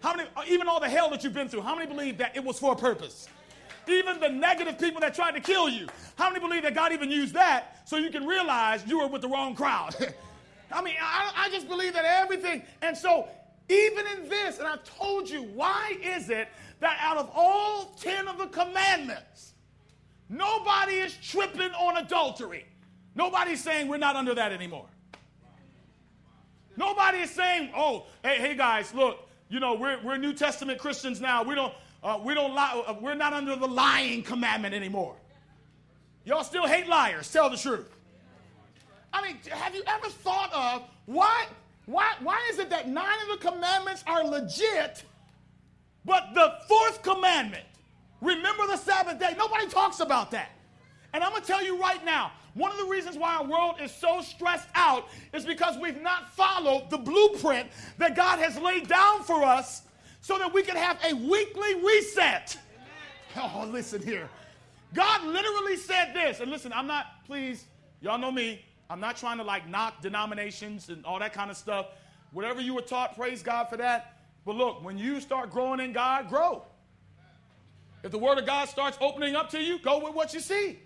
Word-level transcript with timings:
How 0.00 0.14
many, 0.14 0.28
uh, 0.36 0.42
even 0.48 0.68
all 0.68 0.80
the 0.80 0.88
hell 0.88 1.10
that 1.10 1.24
you've 1.24 1.34
been 1.34 1.48
through, 1.48 1.62
how 1.62 1.74
many 1.74 1.86
believe 1.86 2.18
that 2.18 2.36
it 2.36 2.44
was 2.44 2.58
for 2.58 2.72
a 2.72 2.76
purpose? 2.76 3.28
Even 3.88 4.20
the 4.20 4.28
negative 4.28 4.78
people 4.78 5.00
that 5.00 5.14
tried 5.14 5.32
to 5.32 5.40
kill 5.40 5.68
you, 5.68 5.88
how 6.16 6.28
many 6.28 6.40
believe 6.40 6.62
that 6.62 6.74
God 6.74 6.92
even 6.92 7.10
used 7.10 7.34
that 7.34 7.82
so 7.88 7.96
you 7.96 8.10
can 8.10 8.26
realize 8.26 8.84
you 8.86 8.98
were 8.98 9.08
with 9.08 9.22
the 9.22 9.28
wrong 9.28 9.54
crowd? 9.54 9.94
I 10.72 10.82
mean, 10.82 10.94
I, 11.00 11.32
I 11.34 11.50
just 11.50 11.68
believe 11.68 11.94
that 11.94 12.04
everything. 12.04 12.62
And 12.82 12.96
so, 12.96 13.26
even 13.68 14.06
in 14.06 14.28
this, 14.28 14.58
and 14.58 14.68
I've 14.68 14.84
told 14.84 15.28
you, 15.28 15.42
why 15.42 15.96
is 16.02 16.30
it 16.30 16.48
that 16.80 16.98
out 17.00 17.16
of 17.16 17.30
all 17.34 17.96
10 18.00 18.28
of 18.28 18.38
the 18.38 18.46
commandments, 18.46 19.54
nobody 20.28 20.94
is 20.94 21.16
tripping 21.22 21.72
on 21.72 21.96
adultery? 21.96 22.66
Nobody's 23.14 23.62
saying 23.62 23.88
we're 23.88 23.96
not 23.96 24.16
under 24.16 24.34
that 24.34 24.52
anymore. 24.52 24.86
Nobody 26.76 27.18
is 27.18 27.30
saying, 27.30 27.70
oh, 27.74 28.06
hey, 28.22 28.36
hey 28.38 28.54
guys, 28.54 28.94
look, 28.94 29.27
you 29.48 29.60
know, 29.60 29.74
we're, 29.74 29.98
we're 30.02 30.16
New 30.16 30.32
Testament 30.32 30.78
Christians 30.78 31.20
now. 31.20 31.42
We 31.42 31.54
don't, 31.54 31.72
uh, 32.02 32.18
we 32.22 32.34
don't 32.34 32.54
lie, 32.54 32.82
uh, 32.86 32.94
we're 33.00 33.14
not 33.14 33.32
under 33.32 33.56
the 33.56 33.66
lying 33.66 34.22
commandment 34.22 34.74
anymore. 34.74 35.16
Y'all 36.24 36.44
still 36.44 36.66
hate 36.66 36.86
liars. 36.86 37.32
Tell 37.32 37.48
the 37.48 37.56
truth. 37.56 37.90
I 39.12 39.22
mean, 39.22 39.38
have 39.50 39.74
you 39.74 39.82
ever 39.86 40.08
thought 40.08 40.52
of 40.52 40.84
why, 41.06 41.46
why, 41.86 42.12
why 42.20 42.46
is 42.50 42.58
it 42.58 42.68
that 42.70 42.88
nine 42.88 43.16
of 43.22 43.40
the 43.40 43.50
commandments 43.50 44.04
are 44.06 44.22
legit, 44.24 45.02
but 46.04 46.34
the 46.34 46.54
fourth 46.68 47.02
commandment, 47.02 47.64
remember 48.20 48.66
the 48.66 48.76
Sabbath 48.76 49.18
day, 49.18 49.34
nobody 49.38 49.66
talks 49.68 50.00
about 50.00 50.30
that. 50.32 50.50
And 51.12 51.24
I'm 51.24 51.30
going 51.30 51.42
to 51.42 51.46
tell 51.46 51.64
you 51.64 51.80
right 51.80 52.04
now, 52.04 52.32
one 52.54 52.70
of 52.70 52.78
the 52.78 52.84
reasons 52.84 53.16
why 53.16 53.36
our 53.36 53.44
world 53.44 53.76
is 53.80 53.92
so 53.92 54.20
stressed 54.20 54.68
out 54.74 55.08
is 55.32 55.44
because 55.44 55.78
we've 55.78 56.00
not 56.02 56.34
followed 56.34 56.90
the 56.90 56.98
blueprint 56.98 57.68
that 57.98 58.16
God 58.16 58.38
has 58.38 58.58
laid 58.58 58.88
down 58.88 59.22
for 59.22 59.44
us 59.44 59.82
so 60.20 60.38
that 60.38 60.52
we 60.52 60.62
can 60.62 60.76
have 60.76 60.98
a 61.04 61.14
weekly 61.14 61.74
reset. 61.76 62.58
Oh, 63.36 63.68
listen 63.70 64.02
here. 64.02 64.28
God 64.94 65.24
literally 65.24 65.76
said 65.76 66.12
this, 66.14 66.40
and 66.40 66.50
listen, 66.50 66.72
I'm 66.72 66.86
not, 66.86 67.24
please, 67.26 67.64
y'all 68.00 68.18
know 68.18 68.32
me, 68.32 68.64
I'm 68.90 69.00
not 69.00 69.16
trying 69.16 69.36
to 69.38 69.44
like 69.44 69.68
knock 69.68 70.00
denominations 70.00 70.88
and 70.88 71.04
all 71.04 71.18
that 71.18 71.32
kind 71.32 71.50
of 71.50 71.56
stuff. 71.56 71.86
Whatever 72.32 72.60
you 72.60 72.74
were 72.74 72.82
taught, 72.82 73.16
praise 73.16 73.42
God 73.42 73.68
for 73.68 73.76
that. 73.76 74.18
But 74.44 74.56
look, 74.56 74.82
when 74.82 74.98
you 74.98 75.20
start 75.20 75.50
growing 75.50 75.80
in 75.80 75.92
God, 75.92 76.28
grow. 76.28 76.64
If 78.02 78.10
the 78.10 78.18
Word 78.18 78.38
of 78.38 78.46
God 78.46 78.68
starts 78.68 78.96
opening 79.00 79.36
up 79.36 79.50
to 79.50 79.62
you, 79.62 79.78
go 79.78 80.02
with 80.02 80.14
what 80.14 80.32
you 80.32 80.40
see. 80.40 80.78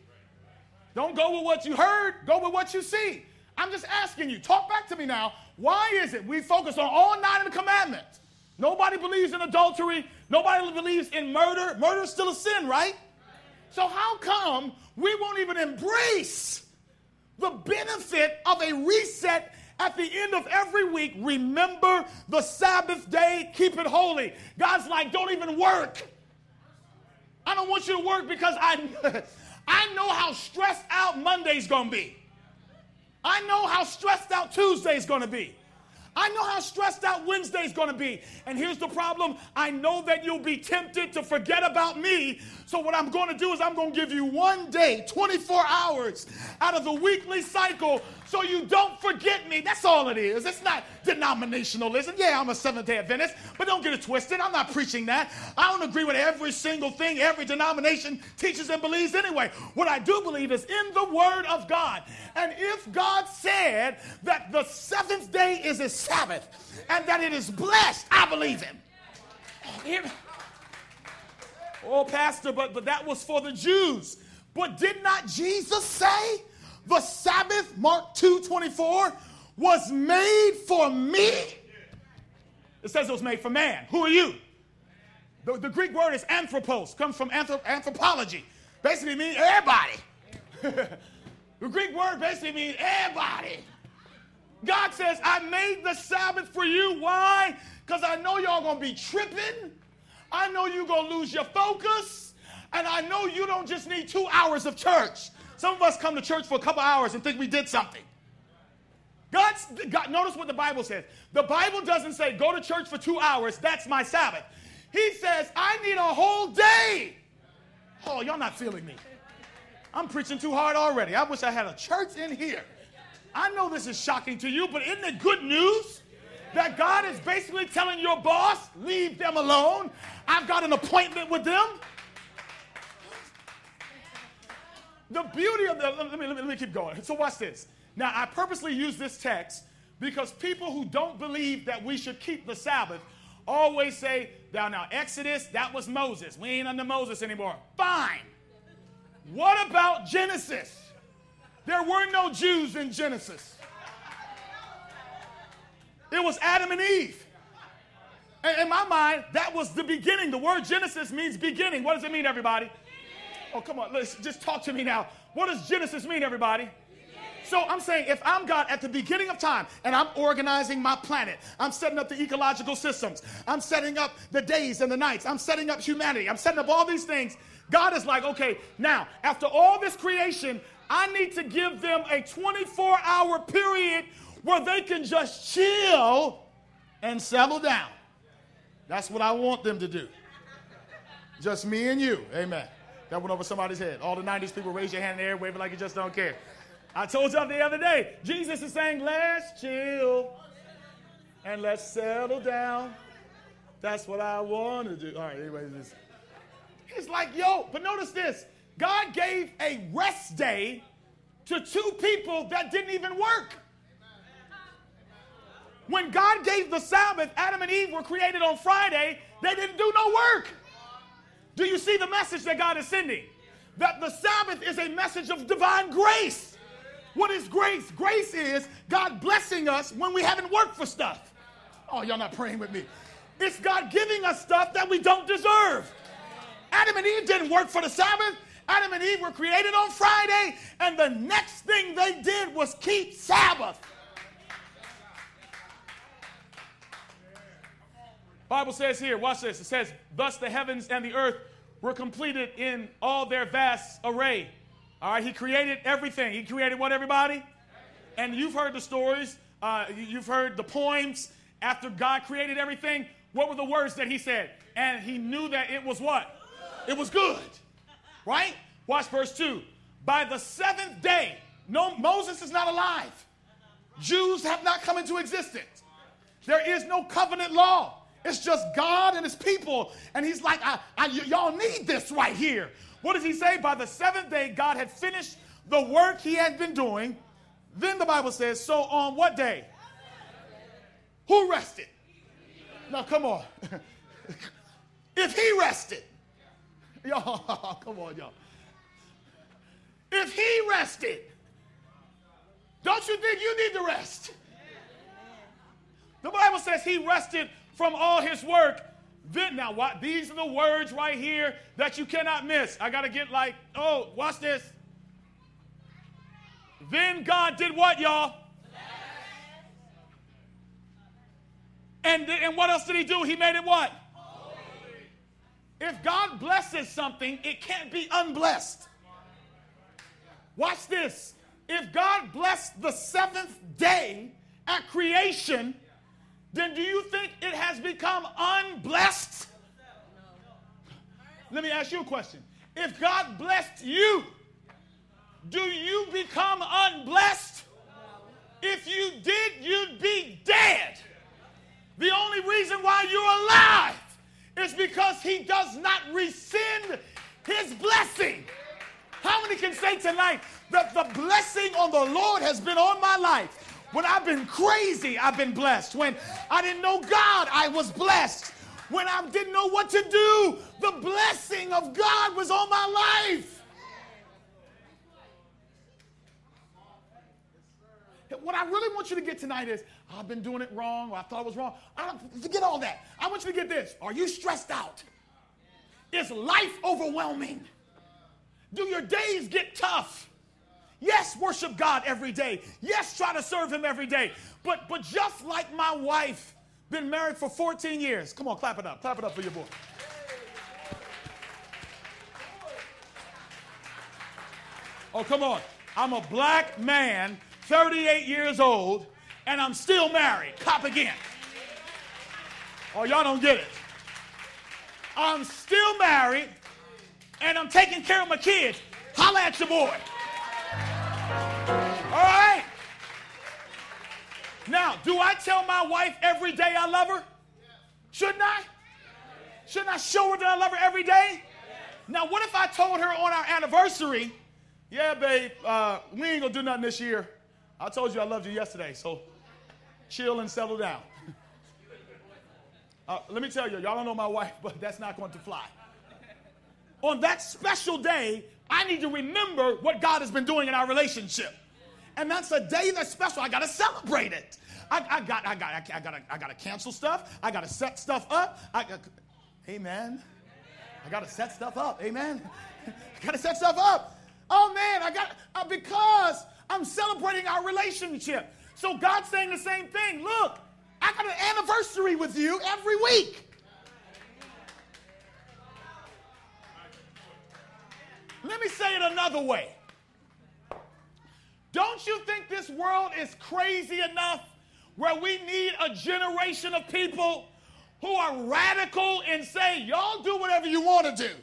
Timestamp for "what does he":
283.02-283.32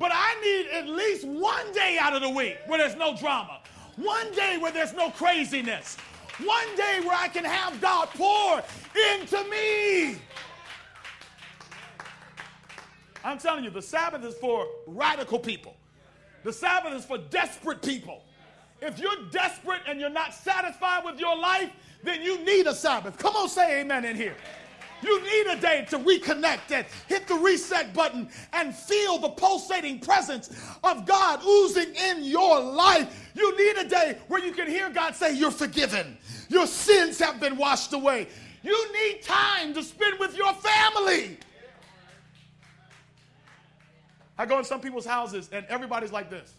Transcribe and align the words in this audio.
But 0.00 0.10
I 0.12 0.40
need 0.40 0.66
at 0.76 0.88
least 0.88 1.24
one 1.24 1.72
day 1.72 1.96
out 2.00 2.14
of 2.14 2.22
the 2.22 2.30
week 2.30 2.56
where 2.66 2.78
there's 2.78 2.96
no 2.96 3.16
drama, 3.16 3.60
one 3.96 4.32
day 4.32 4.58
where 4.58 4.72
there's 4.72 4.94
no 4.94 5.10
craziness, 5.10 5.96
one 6.44 6.76
day 6.76 7.00
where 7.04 7.16
I 7.16 7.28
can 7.28 7.44
have 7.44 7.80
God 7.80 8.08
pour 8.14 8.62
into 9.12 9.44
me. 9.48 10.16
I'm 13.24 13.38
telling 13.38 13.64
you, 13.64 13.70
the 13.70 13.82
Sabbath 13.82 14.24
is 14.24 14.34
for 14.36 14.66
radical 14.86 15.38
people. 15.38 15.76
The 16.44 16.52
Sabbath 16.52 16.94
is 16.94 17.04
for 17.04 17.18
desperate 17.18 17.82
people. 17.82 18.22
If 18.80 18.98
you're 18.98 19.16
desperate 19.30 19.82
and 19.86 20.00
you're 20.00 20.10
not 20.10 20.34
satisfied 20.34 21.04
with 21.04 21.18
your 21.18 21.36
life, 21.36 21.70
then 22.02 22.22
you 22.22 22.44
need 22.44 22.66
a 22.66 22.74
Sabbath. 22.74 23.18
Come 23.18 23.34
on, 23.34 23.48
say 23.48 23.80
amen 23.80 24.04
in 24.04 24.16
here. 24.16 24.36
You 25.02 25.22
need 25.22 25.46
a 25.46 25.60
day 25.60 25.86
to 25.90 25.98
reconnect 25.98 26.72
and 26.72 26.86
hit 27.06 27.28
the 27.28 27.34
reset 27.34 27.94
button 27.94 28.28
and 28.52 28.74
feel 28.74 29.18
the 29.18 29.28
pulsating 29.28 30.00
presence 30.00 30.50
of 30.82 31.06
God 31.06 31.40
oozing 31.46 31.94
in 31.94 32.24
your 32.24 32.60
life. 32.60 33.30
You 33.34 33.56
need 33.56 33.86
a 33.86 33.88
day 33.88 34.18
where 34.26 34.44
you 34.44 34.52
can 34.52 34.66
hear 34.66 34.90
God 34.90 35.14
say, 35.14 35.34
You're 35.36 35.52
forgiven. 35.52 36.18
Your 36.48 36.66
sins 36.66 37.18
have 37.20 37.38
been 37.38 37.56
washed 37.56 37.92
away. 37.92 38.28
You 38.62 38.92
need 38.92 39.22
time 39.22 39.72
to 39.74 39.82
spend 39.82 40.18
with 40.18 40.36
your 40.36 40.52
family. 40.54 41.38
I 44.36 44.46
go 44.46 44.58
in 44.58 44.64
some 44.64 44.80
people's 44.80 45.06
houses 45.06 45.48
and 45.52 45.64
everybody's 45.66 46.12
like 46.12 46.30
this. 46.30 46.54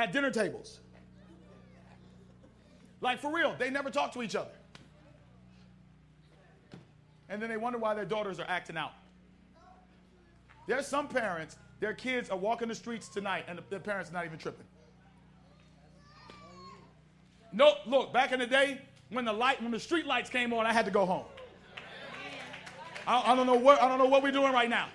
At 0.00 0.12
dinner 0.12 0.30
tables. 0.30 0.80
Like 3.02 3.20
for 3.20 3.32
real, 3.32 3.54
they 3.58 3.70
never 3.70 3.90
talk 3.90 4.12
to 4.14 4.22
each 4.22 4.34
other. 4.34 4.50
And 7.28 7.40
then 7.40 7.48
they 7.48 7.56
wonder 7.56 7.78
why 7.78 7.94
their 7.94 8.04
daughters 8.04 8.40
are 8.40 8.46
acting 8.48 8.76
out. 8.76 8.92
There's 10.66 10.86
some 10.86 11.06
parents, 11.06 11.56
their 11.80 11.94
kids 11.94 12.30
are 12.30 12.36
walking 12.36 12.68
the 12.68 12.74
streets 12.74 13.08
tonight 13.08 13.44
and 13.46 13.60
their 13.70 13.78
parents 13.78 14.10
are 14.10 14.14
not 14.14 14.24
even 14.24 14.38
tripping. 14.38 14.66
No, 17.52 17.74
look, 17.86 18.12
back 18.12 18.32
in 18.32 18.38
the 18.38 18.46
day, 18.46 18.80
when 19.10 19.24
the 19.24 19.32
light, 19.32 19.60
when 19.60 19.72
the 19.72 19.80
street 19.80 20.06
lights 20.06 20.30
came 20.30 20.52
on, 20.52 20.66
I 20.66 20.72
had 20.72 20.84
to 20.84 20.90
go 20.90 21.04
home. 21.04 21.24
I, 23.06 23.32
I 23.32 23.36
don't 23.36 23.46
know 23.46 23.54
what 23.54 23.82
I 23.82 23.88
don't 23.88 23.98
know 23.98 24.04
what 24.06 24.22
we're 24.22 24.30
doing 24.30 24.52
right 24.52 24.70
now. 24.70 24.86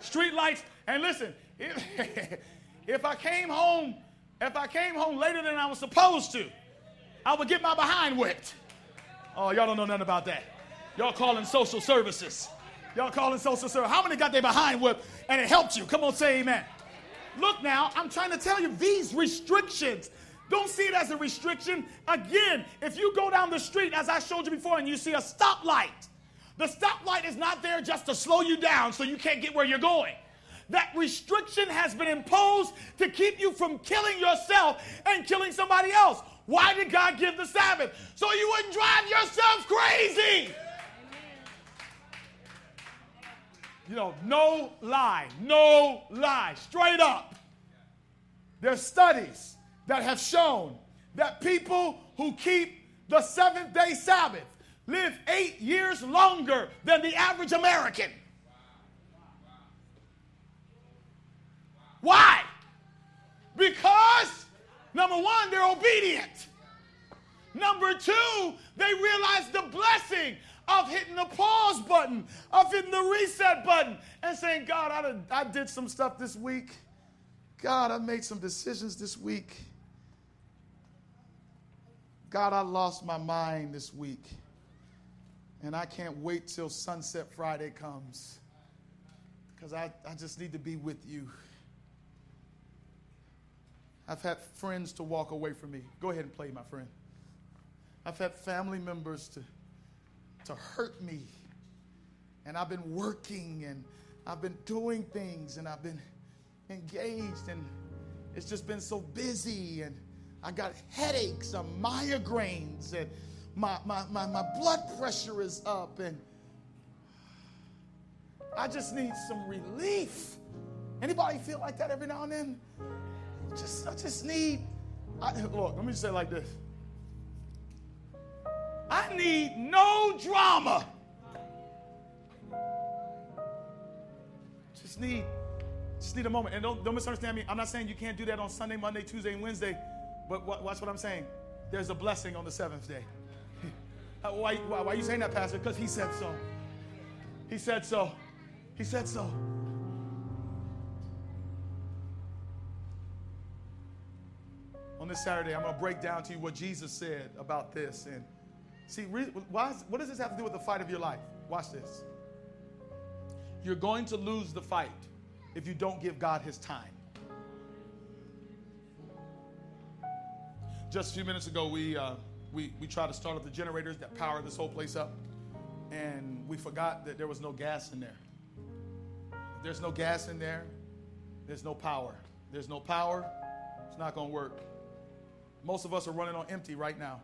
Street 0.00 0.32
lights, 0.32 0.62
and 0.86 1.02
listen, 1.02 1.34
if, 1.58 2.40
if 2.86 3.04
I 3.04 3.14
came 3.14 3.50
home, 3.50 3.96
if 4.40 4.56
I 4.56 4.66
came 4.66 4.94
home 4.94 5.18
later 5.18 5.42
than 5.42 5.56
I 5.56 5.66
was 5.66 5.78
supposed 5.78 6.32
to, 6.32 6.46
I 7.26 7.34
would 7.34 7.48
get 7.48 7.62
my 7.62 7.74
behind 7.74 8.16
whipped. 8.16 8.54
Oh, 9.36 9.50
y'all 9.50 9.66
don't 9.66 9.76
know 9.76 9.84
nothing 9.84 10.02
about 10.02 10.24
that. 10.26 10.42
Y'all 10.96 11.12
calling 11.12 11.44
social 11.44 11.80
services. 11.80 12.48
Y'all 12.96 13.10
calling 13.10 13.38
social 13.38 13.68
service. 13.68 13.90
How 13.90 14.02
many 14.02 14.16
got 14.16 14.32
their 14.32 14.42
behind 14.42 14.80
whipped 14.80 15.04
and 15.28 15.40
it 15.40 15.48
helped 15.48 15.76
you? 15.76 15.84
Come 15.84 16.02
on, 16.02 16.14
say 16.14 16.40
amen. 16.40 16.64
Look 17.38 17.62
now, 17.62 17.90
I'm 17.94 18.08
trying 18.08 18.30
to 18.32 18.38
tell 18.38 18.60
you 18.60 18.74
these 18.76 19.14
restrictions 19.14 20.10
don't 20.50 20.68
see 20.68 20.84
it 20.84 20.94
as 20.94 21.10
a 21.10 21.16
restriction. 21.16 21.84
Again, 22.06 22.64
if 22.80 22.98
you 22.98 23.14
go 23.14 23.30
down 23.30 23.50
the 23.50 23.58
street, 23.58 23.92
as 23.92 24.08
I 24.08 24.18
showed 24.18 24.46
you 24.46 24.50
before, 24.50 24.78
and 24.78 24.88
you 24.88 24.96
see 24.96 25.12
a 25.12 25.18
stoplight, 25.18 26.08
the 26.56 26.66
stoplight 26.66 27.26
is 27.26 27.36
not 27.36 27.62
there 27.62 27.80
just 27.80 28.06
to 28.06 28.14
slow 28.14 28.40
you 28.40 28.56
down 28.56 28.92
so 28.92 29.04
you 29.04 29.16
can't 29.16 29.42
get 29.42 29.54
where 29.54 29.64
you're 29.64 29.78
going. 29.78 30.14
That 30.70 30.90
restriction 30.94 31.68
has 31.68 31.94
been 31.94 32.08
imposed 32.08 32.74
to 32.98 33.08
keep 33.08 33.40
you 33.40 33.52
from 33.52 33.78
killing 33.78 34.18
yourself 34.18 34.82
and 35.06 35.26
killing 35.26 35.52
somebody 35.52 35.92
else. 35.92 36.20
Why 36.46 36.74
did 36.74 36.90
God 36.90 37.18
give 37.18 37.36
the 37.36 37.46
Sabbath? 37.46 37.92
So 38.14 38.32
you 38.32 38.48
wouldn't 38.48 38.74
drive 38.74 39.08
yourself 39.08 39.66
crazy. 39.66 40.50
You 43.88 43.96
know, 43.96 44.14
no 44.24 44.72
lie, 44.82 45.28
no 45.40 46.02
lie, 46.10 46.54
straight 46.56 47.00
up. 47.00 47.34
There's 48.60 48.82
studies 48.82 49.56
that 49.86 50.02
have 50.02 50.18
shown 50.18 50.76
that 51.14 51.40
people 51.40 51.98
who 52.16 52.32
keep 52.34 53.08
the 53.08 53.22
seventh 53.22 53.72
day 53.72 53.94
Sabbath 53.94 54.44
live 54.86 55.18
eight 55.28 55.60
years 55.60 56.02
longer 56.02 56.68
than 56.84 57.00
the 57.00 57.14
average 57.14 57.52
American. 57.52 58.10
Why? 62.00 62.42
Because, 63.56 64.46
number 64.94 65.16
one, 65.16 65.50
they're 65.50 65.68
obedient. 65.68 66.48
Number 67.54 67.94
two, 67.94 68.54
they 68.76 68.92
realize 68.94 69.50
the 69.52 69.64
blessing 69.70 70.36
of 70.68 70.88
hitting 70.88 71.16
the 71.16 71.24
pause 71.24 71.80
button, 71.80 72.26
of 72.52 72.70
hitting 72.72 72.90
the 72.90 73.02
reset 73.02 73.64
button, 73.64 73.96
and 74.22 74.36
saying, 74.36 74.66
God, 74.66 74.92
I 74.92 75.02
did, 75.02 75.22
I 75.30 75.44
did 75.44 75.68
some 75.68 75.88
stuff 75.88 76.18
this 76.18 76.36
week. 76.36 76.76
God, 77.60 77.90
I 77.90 77.98
made 77.98 78.24
some 78.24 78.38
decisions 78.38 78.96
this 78.96 79.18
week. 79.18 79.56
God, 82.30 82.52
I 82.52 82.60
lost 82.60 83.04
my 83.04 83.16
mind 83.16 83.74
this 83.74 83.92
week. 83.92 84.24
And 85.62 85.74
I 85.74 85.86
can't 85.86 86.16
wait 86.18 86.46
till 86.46 86.68
Sunset 86.68 87.26
Friday 87.34 87.70
comes 87.70 88.38
because 89.54 89.72
I, 89.72 89.90
I 90.08 90.14
just 90.14 90.38
need 90.38 90.52
to 90.52 90.58
be 90.58 90.76
with 90.76 91.04
you. 91.04 91.28
I've 94.08 94.22
had 94.22 94.38
friends 94.40 94.92
to 94.94 95.02
walk 95.02 95.32
away 95.32 95.52
from 95.52 95.70
me. 95.70 95.82
Go 96.00 96.10
ahead 96.10 96.24
and 96.24 96.32
play, 96.32 96.50
my 96.50 96.62
friend. 96.62 96.88
I've 98.06 98.16
had 98.16 98.34
family 98.34 98.78
members 98.78 99.28
to, 99.28 99.42
to 100.46 100.54
hurt 100.54 101.02
me. 101.02 101.26
And 102.46 102.56
I've 102.56 102.70
been 102.70 102.94
working 102.94 103.64
and 103.66 103.84
I've 104.26 104.40
been 104.40 104.56
doing 104.64 105.02
things 105.02 105.58
and 105.58 105.68
I've 105.68 105.82
been 105.82 106.00
engaged 106.70 107.48
and 107.50 107.62
it's 108.34 108.48
just 108.48 108.66
been 108.66 108.80
so 108.80 109.00
busy 109.00 109.82
and 109.82 109.94
I 110.42 110.52
got 110.52 110.72
headaches 110.88 111.52
and 111.52 111.84
migraines 111.84 112.94
and 112.94 113.10
my, 113.54 113.76
my, 113.84 114.04
my, 114.10 114.26
my 114.26 114.44
blood 114.58 114.80
pressure 114.98 115.42
is 115.42 115.60
up 115.66 115.98
and 115.98 116.18
I 118.56 118.68
just 118.68 118.94
need 118.94 119.12
some 119.28 119.46
relief. 119.46 120.36
Anybody 121.02 121.38
feel 121.38 121.58
like 121.58 121.76
that 121.78 121.90
every 121.90 122.06
now 122.06 122.22
and 122.22 122.32
then? 122.32 122.60
Just, 123.58 123.88
I 123.88 123.94
just 123.94 124.24
need, 124.24 124.60
I, 125.20 125.32
look, 125.42 125.74
let 125.76 125.84
me 125.84 125.92
say 125.92 126.08
it 126.08 126.12
like 126.12 126.30
this. 126.30 126.48
I 128.90 129.14
need 129.14 129.56
no 129.56 130.18
drama. 130.22 130.86
Just 134.80 135.00
need, 135.00 135.24
just 135.98 136.16
need 136.16 136.26
a 136.26 136.30
moment. 136.30 136.54
And 136.54 136.62
don't, 136.62 136.84
don't 136.84 136.94
misunderstand 136.94 137.36
me. 137.36 137.44
I'm 137.48 137.56
not 137.56 137.68
saying 137.68 137.88
you 137.88 137.94
can't 137.94 138.16
do 138.16 138.24
that 138.26 138.38
on 138.38 138.48
Sunday, 138.48 138.76
Monday, 138.76 139.02
Tuesday, 139.02 139.32
and 139.32 139.42
Wednesday. 139.42 139.76
But 140.28 140.46
watch 140.46 140.80
what 140.80 140.88
I'm 140.88 140.98
saying. 140.98 141.26
There's 141.70 141.90
a 141.90 141.94
blessing 141.94 142.36
on 142.36 142.44
the 142.44 142.50
seventh 142.50 142.88
day. 142.88 143.04
Why, 144.22 144.56
why, 144.56 144.80
why 144.80 144.92
are 144.92 144.94
you 144.94 145.02
saying 145.02 145.20
that, 145.20 145.32
Pastor? 145.32 145.58
Because 145.58 145.76
he 145.76 145.86
said 145.86 146.12
so. 146.14 146.34
He 147.48 147.58
said 147.58 147.84
so. 147.84 148.10
He 148.76 148.84
said 148.84 149.06
so. 149.06 149.30
On 155.08 155.14
this 155.14 155.24
Saturday, 155.24 155.54
I'm 155.54 155.62
going 155.62 155.72
to 155.72 155.80
break 155.80 156.02
down 156.02 156.22
to 156.24 156.34
you 156.34 156.38
what 156.38 156.54
Jesus 156.54 156.92
said 156.92 157.30
about 157.38 157.72
this. 157.72 158.04
And 158.04 158.22
see, 158.88 159.04
why 159.04 159.70
is, 159.70 159.82
what 159.88 160.00
does 160.00 160.10
this 160.10 160.18
have 160.18 160.32
to 160.32 160.36
do 160.36 160.44
with 160.44 160.52
the 160.52 160.58
fight 160.58 160.82
of 160.82 160.90
your 160.90 160.98
life? 160.98 161.20
Watch 161.48 161.72
this. 161.72 162.02
You're 163.64 163.74
going 163.74 164.04
to 164.04 164.18
lose 164.18 164.52
the 164.52 164.60
fight 164.60 164.90
if 165.54 165.66
you 165.66 165.72
don't 165.72 165.98
give 166.02 166.18
God 166.18 166.42
his 166.42 166.58
time. 166.58 166.90
Just 170.92 171.12
a 171.12 171.14
few 171.14 171.24
minutes 171.24 171.46
ago, 171.46 171.68
we, 171.68 171.96
uh, 171.96 172.16
we, 172.52 172.74
we 172.78 172.86
tried 172.86 173.06
to 173.06 173.14
start 173.14 173.34
up 173.34 173.44
the 173.44 173.50
generators 173.50 173.96
that 174.00 174.14
power 174.18 174.42
this 174.42 174.58
whole 174.58 174.68
place 174.68 174.94
up, 174.94 175.16
and 175.90 176.46
we 176.46 176.58
forgot 176.58 177.06
that 177.06 177.16
there 177.16 177.28
was 177.28 177.40
no 177.40 177.50
gas 177.50 177.94
in 177.94 178.00
there. 178.00 178.18
If 179.32 179.62
there's 179.62 179.80
no 179.80 179.90
gas 179.90 180.28
in 180.28 180.38
there, 180.38 180.66
there's 181.46 181.64
no 181.64 181.72
power. 181.72 182.14
There's 182.52 182.68
no 182.68 182.78
power, 182.78 183.24
it's 183.88 183.98
not 183.98 184.14
going 184.14 184.28
to 184.28 184.34
work. 184.34 184.60
Most 185.64 185.84
of 185.84 185.92
us 185.92 186.08
are 186.08 186.12
running 186.12 186.34
on 186.34 186.46
empty 186.48 186.74
right 186.74 186.98
now. 186.98 187.20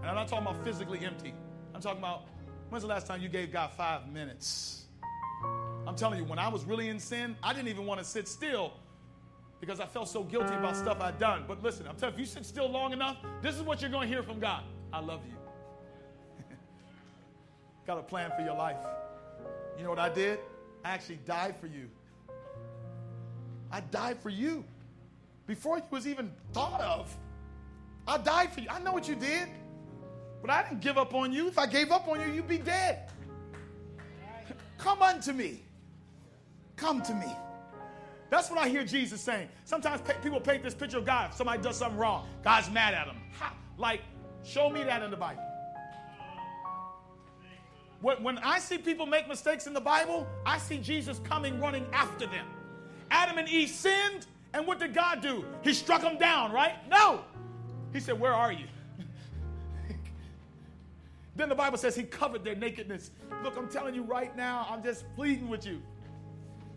And 0.00 0.06
I'm 0.06 0.14
not 0.14 0.28
talking 0.28 0.46
about 0.46 0.64
physically 0.64 1.00
empty. 1.04 1.34
I'm 1.74 1.80
talking 1.80 1.98
about 1.98 2.26
when's 2.70 2.82
the 2.82 2.88
last 2.88 3.06
time 3.06 3.20
you 3.20 3.28
gave 3.28 3.52
God 3.52 3.70
five 3.76 4.08
minutes? 4.08 4.86
I'm 5.86 5.96
telling 5.96 6.18
you, 6.18 6.24
when 6.24 6.38
I 6.38 6.48
was 6.48 6.64
really 6.64 6.88
in 6.88 6.98
sin, 6.98 7.36
I 7.42 7.52
didn't 7.52 7.68
even 7.68 7.86
want 7.86 8.00
to 8.00 8.06
sit 8.06 8.28
still 8.28 8.72
because 9.60 9.80
I 9.80 9.86
felt 9.86 10.08
so 10.08 10.22
guilty 10.22 10.54
about 10.54 10.76
stuff 10.76 11.00
I'd 11.00 11.18
done. 11.18 11.44
But 11.46 11.62
listen, 11.62 11.86
I'm 11.86 11.96
telling 11.96 12.14
you, 12.14 12.22
if 12.22 12.28
you 12.28 12.34
sit 12.34 12.46
still 12.46 12.70
long 12.70 12.92
enough, 12.92 13.18
this 13.42 13.56
is 13.56 13.62
what 13.62 13.80
you're 13.80 13.90
going 13.90 14.08
to 14.08 14.14
hear 14.14 14.22
from 14.22 14.40
God 14.40 14.62
I 14.92 15.00
love 15.00 15.20
you. 15.26 15.36
Got 17.86 17.98
a 17.98 18.02
plan 18.02 18.32
for 18.36 18.42
your 18.42 18.56
life. 18.56 18.76
You 19.76 19.84
know 19.84 19.90
what 19.90 19.98
I 19.98 20.08
did? 20.08 20.38
I 20.84 20.90
actually 20.90 21.20
died 21.26 21.56
for 21.60 21.66
you. 21.66 21.88
I 23.70 23.80
died 23.80 24.18
for 24.20 24.30
you 24.30 24.64
before 25.46 25.78
you 25.78 25.84
was 25.90 26.06
even 26.06 26.32
thought 26.52 26.80
of. 26.80 27.16
I 28.10 28.18
died 28.18 28.52
for 28.52 28.60
you. 28.60 28.66
I 28.68 28.80
know 28.80 28.92
what 28.92 29.08
you 29.08 29.14
did, 29.14 29.48
but 30.40 30.50
I 30.50 30.64
didn't 30.64 30.80
give 30.80 30.98
up 30.98 31.14
on 31.14 31.32
you. 31.32 31.46
If 31.46 31.58
I 31.58 31.66
gave 31.66 31.92
up 31.92 32.08
on 32.08 32.20
you, 32.20 32.26
you'd 32.26 32.48
be 32.48 32.58
dead. 32.58 33.08
Come 34.78 35.00
unto 35.00 35.32
me. 35.32 35.62
Come 36.74 37.02
to 37.02 37.14
me. 37.14 37.32
That's 38.30 38.50
what 38.50 38.58
I 38.58 38.68
hear 38.68 38.84
Jesus 38.84 39.20
saying. 39.20 39.48
Sometimes 39.64 40.00
people 40.22 40.40
paint 40.40 40.62
this 40.64 40.74
picture 40.74 40.98
of 40.98 41.04
God. 41.04 41.30
If 41.30 41.36
somebody 41.36 41.62
does 41.62 41.76
something 41.76 41.98
wrong, 41.98 42.26
God's 42.42 42.70
mad 42.70 42.94
at 42.94 43.06
them. 43.06 43.16
Like, 43.76 44.00
show 44.42 44.70
me 44.70 44.82
that 44.84 45.02
in 45.02 45.10
the 45.10 45.16
Bible. 45.16 45.42
When 48.00 48.38
I 48.38 48.58
see 48.58 48.78
people 48.78 49.06
make 49.06 49.28
mistakes 49.28 49.66
in 49.66 49.74
the 49.74 49.80
Bible, 49.80 50.26
I 50.46 50.58
see 50.58 50.78
Jesus 50.78 51.20
coming 51.22 51.60
running 51.60 51.86
after 51.92 52.26
them. 52.26 52.46
Adam 53.10 53.38
and 53.38 53.48
Eve 53.48 53.68
sinned, 53.68 54.26
and 54.54 54.66
what 54.66 54.80
did 54.80 54.94
God 54.94 55.20
do? 55.20 55.44
He 55.62 55.74
struck 55.74 56.00
them 56.00 56.18
down, 56.18 56.50
right? 56.50 56.74
No. 56.88 57.24
He 57.92 58.00
said, 58.00 58.18
Where 58.18 58.34
are 58.34 58.52
you? 58.52 58.66
then 61.36 61.48
the 61.48 61.54
Bible 61.54 61.78
says 61.78 61.94
he 61.96 62.04
covered 62.04 62.44
their 62.44 62.56
nakedness. 62.56 63.10
Look, 63.42 63.56
I'm 63.56 63.68
telling 63.68 63.94
you 63.94 64.02
right 64.02 64.36
now, 64.36 64.66
I'm 64.70 64.82
just 64.82 65.04
pleading 65.14 65.48
with 65.48 65.66
you. 65.66 65.82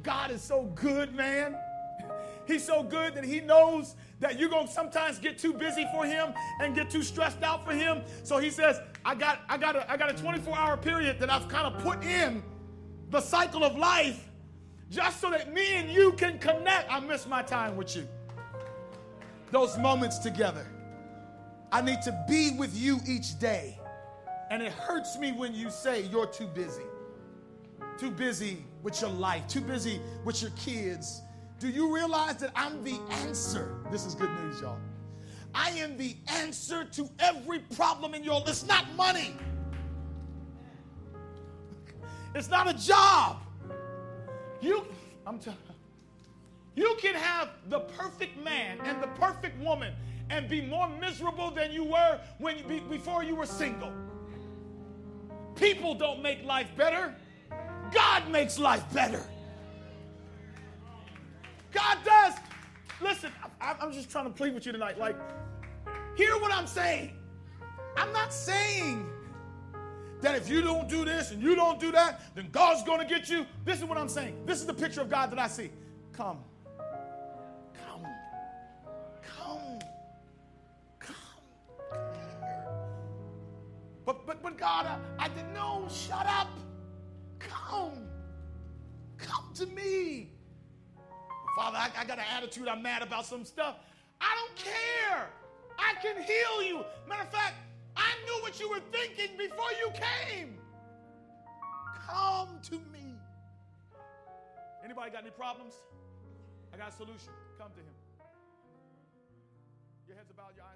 God 0.02 0.32
is 0.32 0.42
so 0.42 0.64
good, 0.76 1.16
man. 1.16 1.56
He's 2.48 2.64
so 2.64 2.84
good 2.84 3.16
that 3.16 3.24
he 3.24 3.40
knows 3.40 3.96
that 4.20 4.38
you're 4.38 4.50
going 4.50 4.68
to 4.68 4.74
sometimes 4.74 5.18
get 5.18 5.38
too 5.38 5.54
busy 5.54 5.86
for 5.94 6.06
him 6.06 6.34
and 6.60 6.76
get 6.76 6.90
too 6.90 7.04
stressed 7.04 7.42
out 7.42 7.66
for 7.66 7.72
him. 7.72 8.02
So 8.24 8.38
he 8.38 8.50
says, 8.50 8.82
I 9.06 9.16
got, 9.16 9.42
I 9.48 9.58
got, 9.58 9.78
a, 9.78 9.90
I 9.90 9.96
got 9.96 10.12
a 10.12 10.14
24 10.14 10.56
hour 10.58 10.76
period 10.76 11.20
that 11.20 11.30
I've 11.30 11.48
kind 11.48 11.74
of 11.74 11.82
put 11.82 12.04
in 12.04 12.44
the 13.10 13.22
cycle 13.22 13.64
of 13.64 13.78
life 13.78 14.30
just 14.90 15.22
so 15.22 15.30
that 15.32 15.54
me 15.54 15.76
and 15.76 15.90
you 15.90 16.14
can 16.14 16.38
connect. 16.40 16.92
I 16.92 17.00
miss 17.00 17.28
my 17.28 17.42
time 17.42 17.76
with 17.76 17.96
you. 17.96 18.08
those 19.52 19.78
moments 19.78 20.18
together. 20.20 20.66
I 21.74 21.82
need 21.82 22.04
to 22.04 22.24
be 22.28 22.52
with 22.52 22.78
you 22.78 23.00
each 23.08 23.40
day. 23.40 23.80
And 24.52 24.62
it 24.62 24.72
hurts 24.72 25.18
me 25.18 25.32
when 25.32 25.56
you 25.56 25.72
say 25.72 26.04
you're 26.04 26.28
too 26.28 26.46
busy. 26.46 26.84
Too 27.98 28.12
busy 28.12 28.64
with 28.84 29.02
your 29.02 29.10
life, 29.10 29.48
too 29.48 29.62
busy 29.62 30.00
with 30.24 30.40
your 30.44 30.52
kids. 30.52 31.24
Do 31.58 31.68
you 31.68 31.94
realize 31.94 32.38
that 32.38 32.52
I'm 32.56 32.84
the 32.84 33.00
answer? 33.24 33.76
This 33.92 34.06
is 34.06 34.14
good 34.14 34.30
news, 34.42 34.62
y'all. 34.62 34.78
I 35.56 35.72
am 35.72 35.98
the 35.98 36.16
answer 36.28 36.84
to 36.84 37.10
every 37.18 37.60
problem 37.60 38.14
in 38.14 38.24
your 38.24 38.36
life. 38.36 38.50
It's 38.50 38.68
not 38.68 38.86
money. 38.96 39.36
It's 42.36 42.50
not 42.50 42.70
a 42.70 42.74
job. 42.74 43.42
You, 44.62 44.86
I'm 45.26 45.40
telling 45.40 45.58
you 46.76 46.96
can 47.00 47.14
have 47.14 47.50
the 47.70 47.82
perfect 47.82 48.44
man 48.44 48.80
and 48.84 49.02
the 49.02 49.08
perfect 49.08 49.60
woman 49.60 49.94
and 50.34 50.50
be 50.50 50.62
more 50.62 50.90
miserable 51.00 51.52
than 51.52 51.72
you 51.72 51.84
were 51.84 52.20
when 52.40 52.58
you, 52.58 52.82
before 52.90 53.24
you 53.24 53.36
were 53.36 53.46
single. 53.46 53.94
People 55.56 55.94
don't 55.94 56.24
make 56.24 56.44
life 56.44 56.70
better. 56.76 57.14
God 57.92 58.28
makes 58.32 58.58
life 58.58 58.84
better. 58.92 59.24
God 61.72 61.98
does. 62.04 62.34
Listen, 63.00 63.32
I'm 63.62 63.94
just 63.94 64.10
trying 64.10 64.26
to 64.26 64.32
plead 64.32 64.56
with 64.56 64.66
you 64.66 64.72
tonight. 64.72 64.98
Like, 64.98 65.16
hear 66.16 66.34
what 66.40 66.52
I'm 66.52 66.68
saying. 66.68 67.14
I'm 67.96 68.12
not 68.12 68.34
saying 68.34 69.06
that 70.22 70.36
if 70.36 70.50
you 70.50 70.62
don't 70.62 70.90
do 70.90 71.06
this 71.06 71.30
and 71.30 71.44
you 71.44 71.56
don't 71.56 71.80
do 71.80 71.92
that, 71.92 72.34
then 72.34 72.50
God's 72.52 72.82
going 72.84 73.00
to 73.00 73.06
get 73.06 73.30
you. 73.30 73.46
This 73.66 73.78
is 73.78 73.86
what 73.86 74.00
I'm 74.00 74.10
saying. 74.10 74.46
This 74.48 74.60
is 74.60 74.66
the 74.66 74.74
picture 74.74 75.02
of 75.02 75.10
God 75.12 75.30
that 75.32 75.38
I 75.38 75.48
see. 75.48 75.70
Come. 76.12 76.40
But 84.06 84.26
but 84.28 84.44
but 84.44 84.58
God, 84.58 84.86
I, 84.86 85.26
I 85.26 85.28
didn't 85.30 85.54
know. 85.54 85.88
Shut 85.90 86.26
up. 86.26 86.50
Come. 87.40 88.08
Come 89.18 89.52
to 89.56 89.66
me. 89.66 90.30
Father, 91.56 91.78
I, 91.78 91.90
I 91.98 92.06
got 92.06 92.18
an 92.18 92.26
attitude. 92.36 92.68
I'm 92.68 92.82
mad 92.82 93.02
about 93.02 93.26
some 93.26 93.46
stuff. 93.46 93.78
I 94.20 94.36
don't 94.36 94.56
care. 94.56 95.30
I 95.78 95.94
can 96.02 96.22
heal 96.22 96.64
you. 96.64 96.84
Matter 97.08 97.24
of 97.24 97.32
fact, 97.32 97.56
I 97.96 98.12
knew 98.26 98.42
what 98.42 98.60
you 98.60 98.70
were 98.70 98.82
thinking 98.92 99.38
before 99.38 99.72
you 99.80 99.92
came. 99.94 100.58
Come 102.08 102.60
to 102.64 102.76
me. 102.92 103.16
Anybody 104.84 105.12
got 105.12 105.22
any 105.22 105.32
problems? 105.32 105.76
I 106.74 106.78
got 106.78 106.90
a 106.90 106.92
solution. 106.92 107.32
Come 107.58 107.72
to 107.72 107.80
him. 107.80 107.96
Your 110.08 110.18
heads 110.18 110.32
about 110.32 110.54
your 110.56 110.66
eyes 110.66 110.73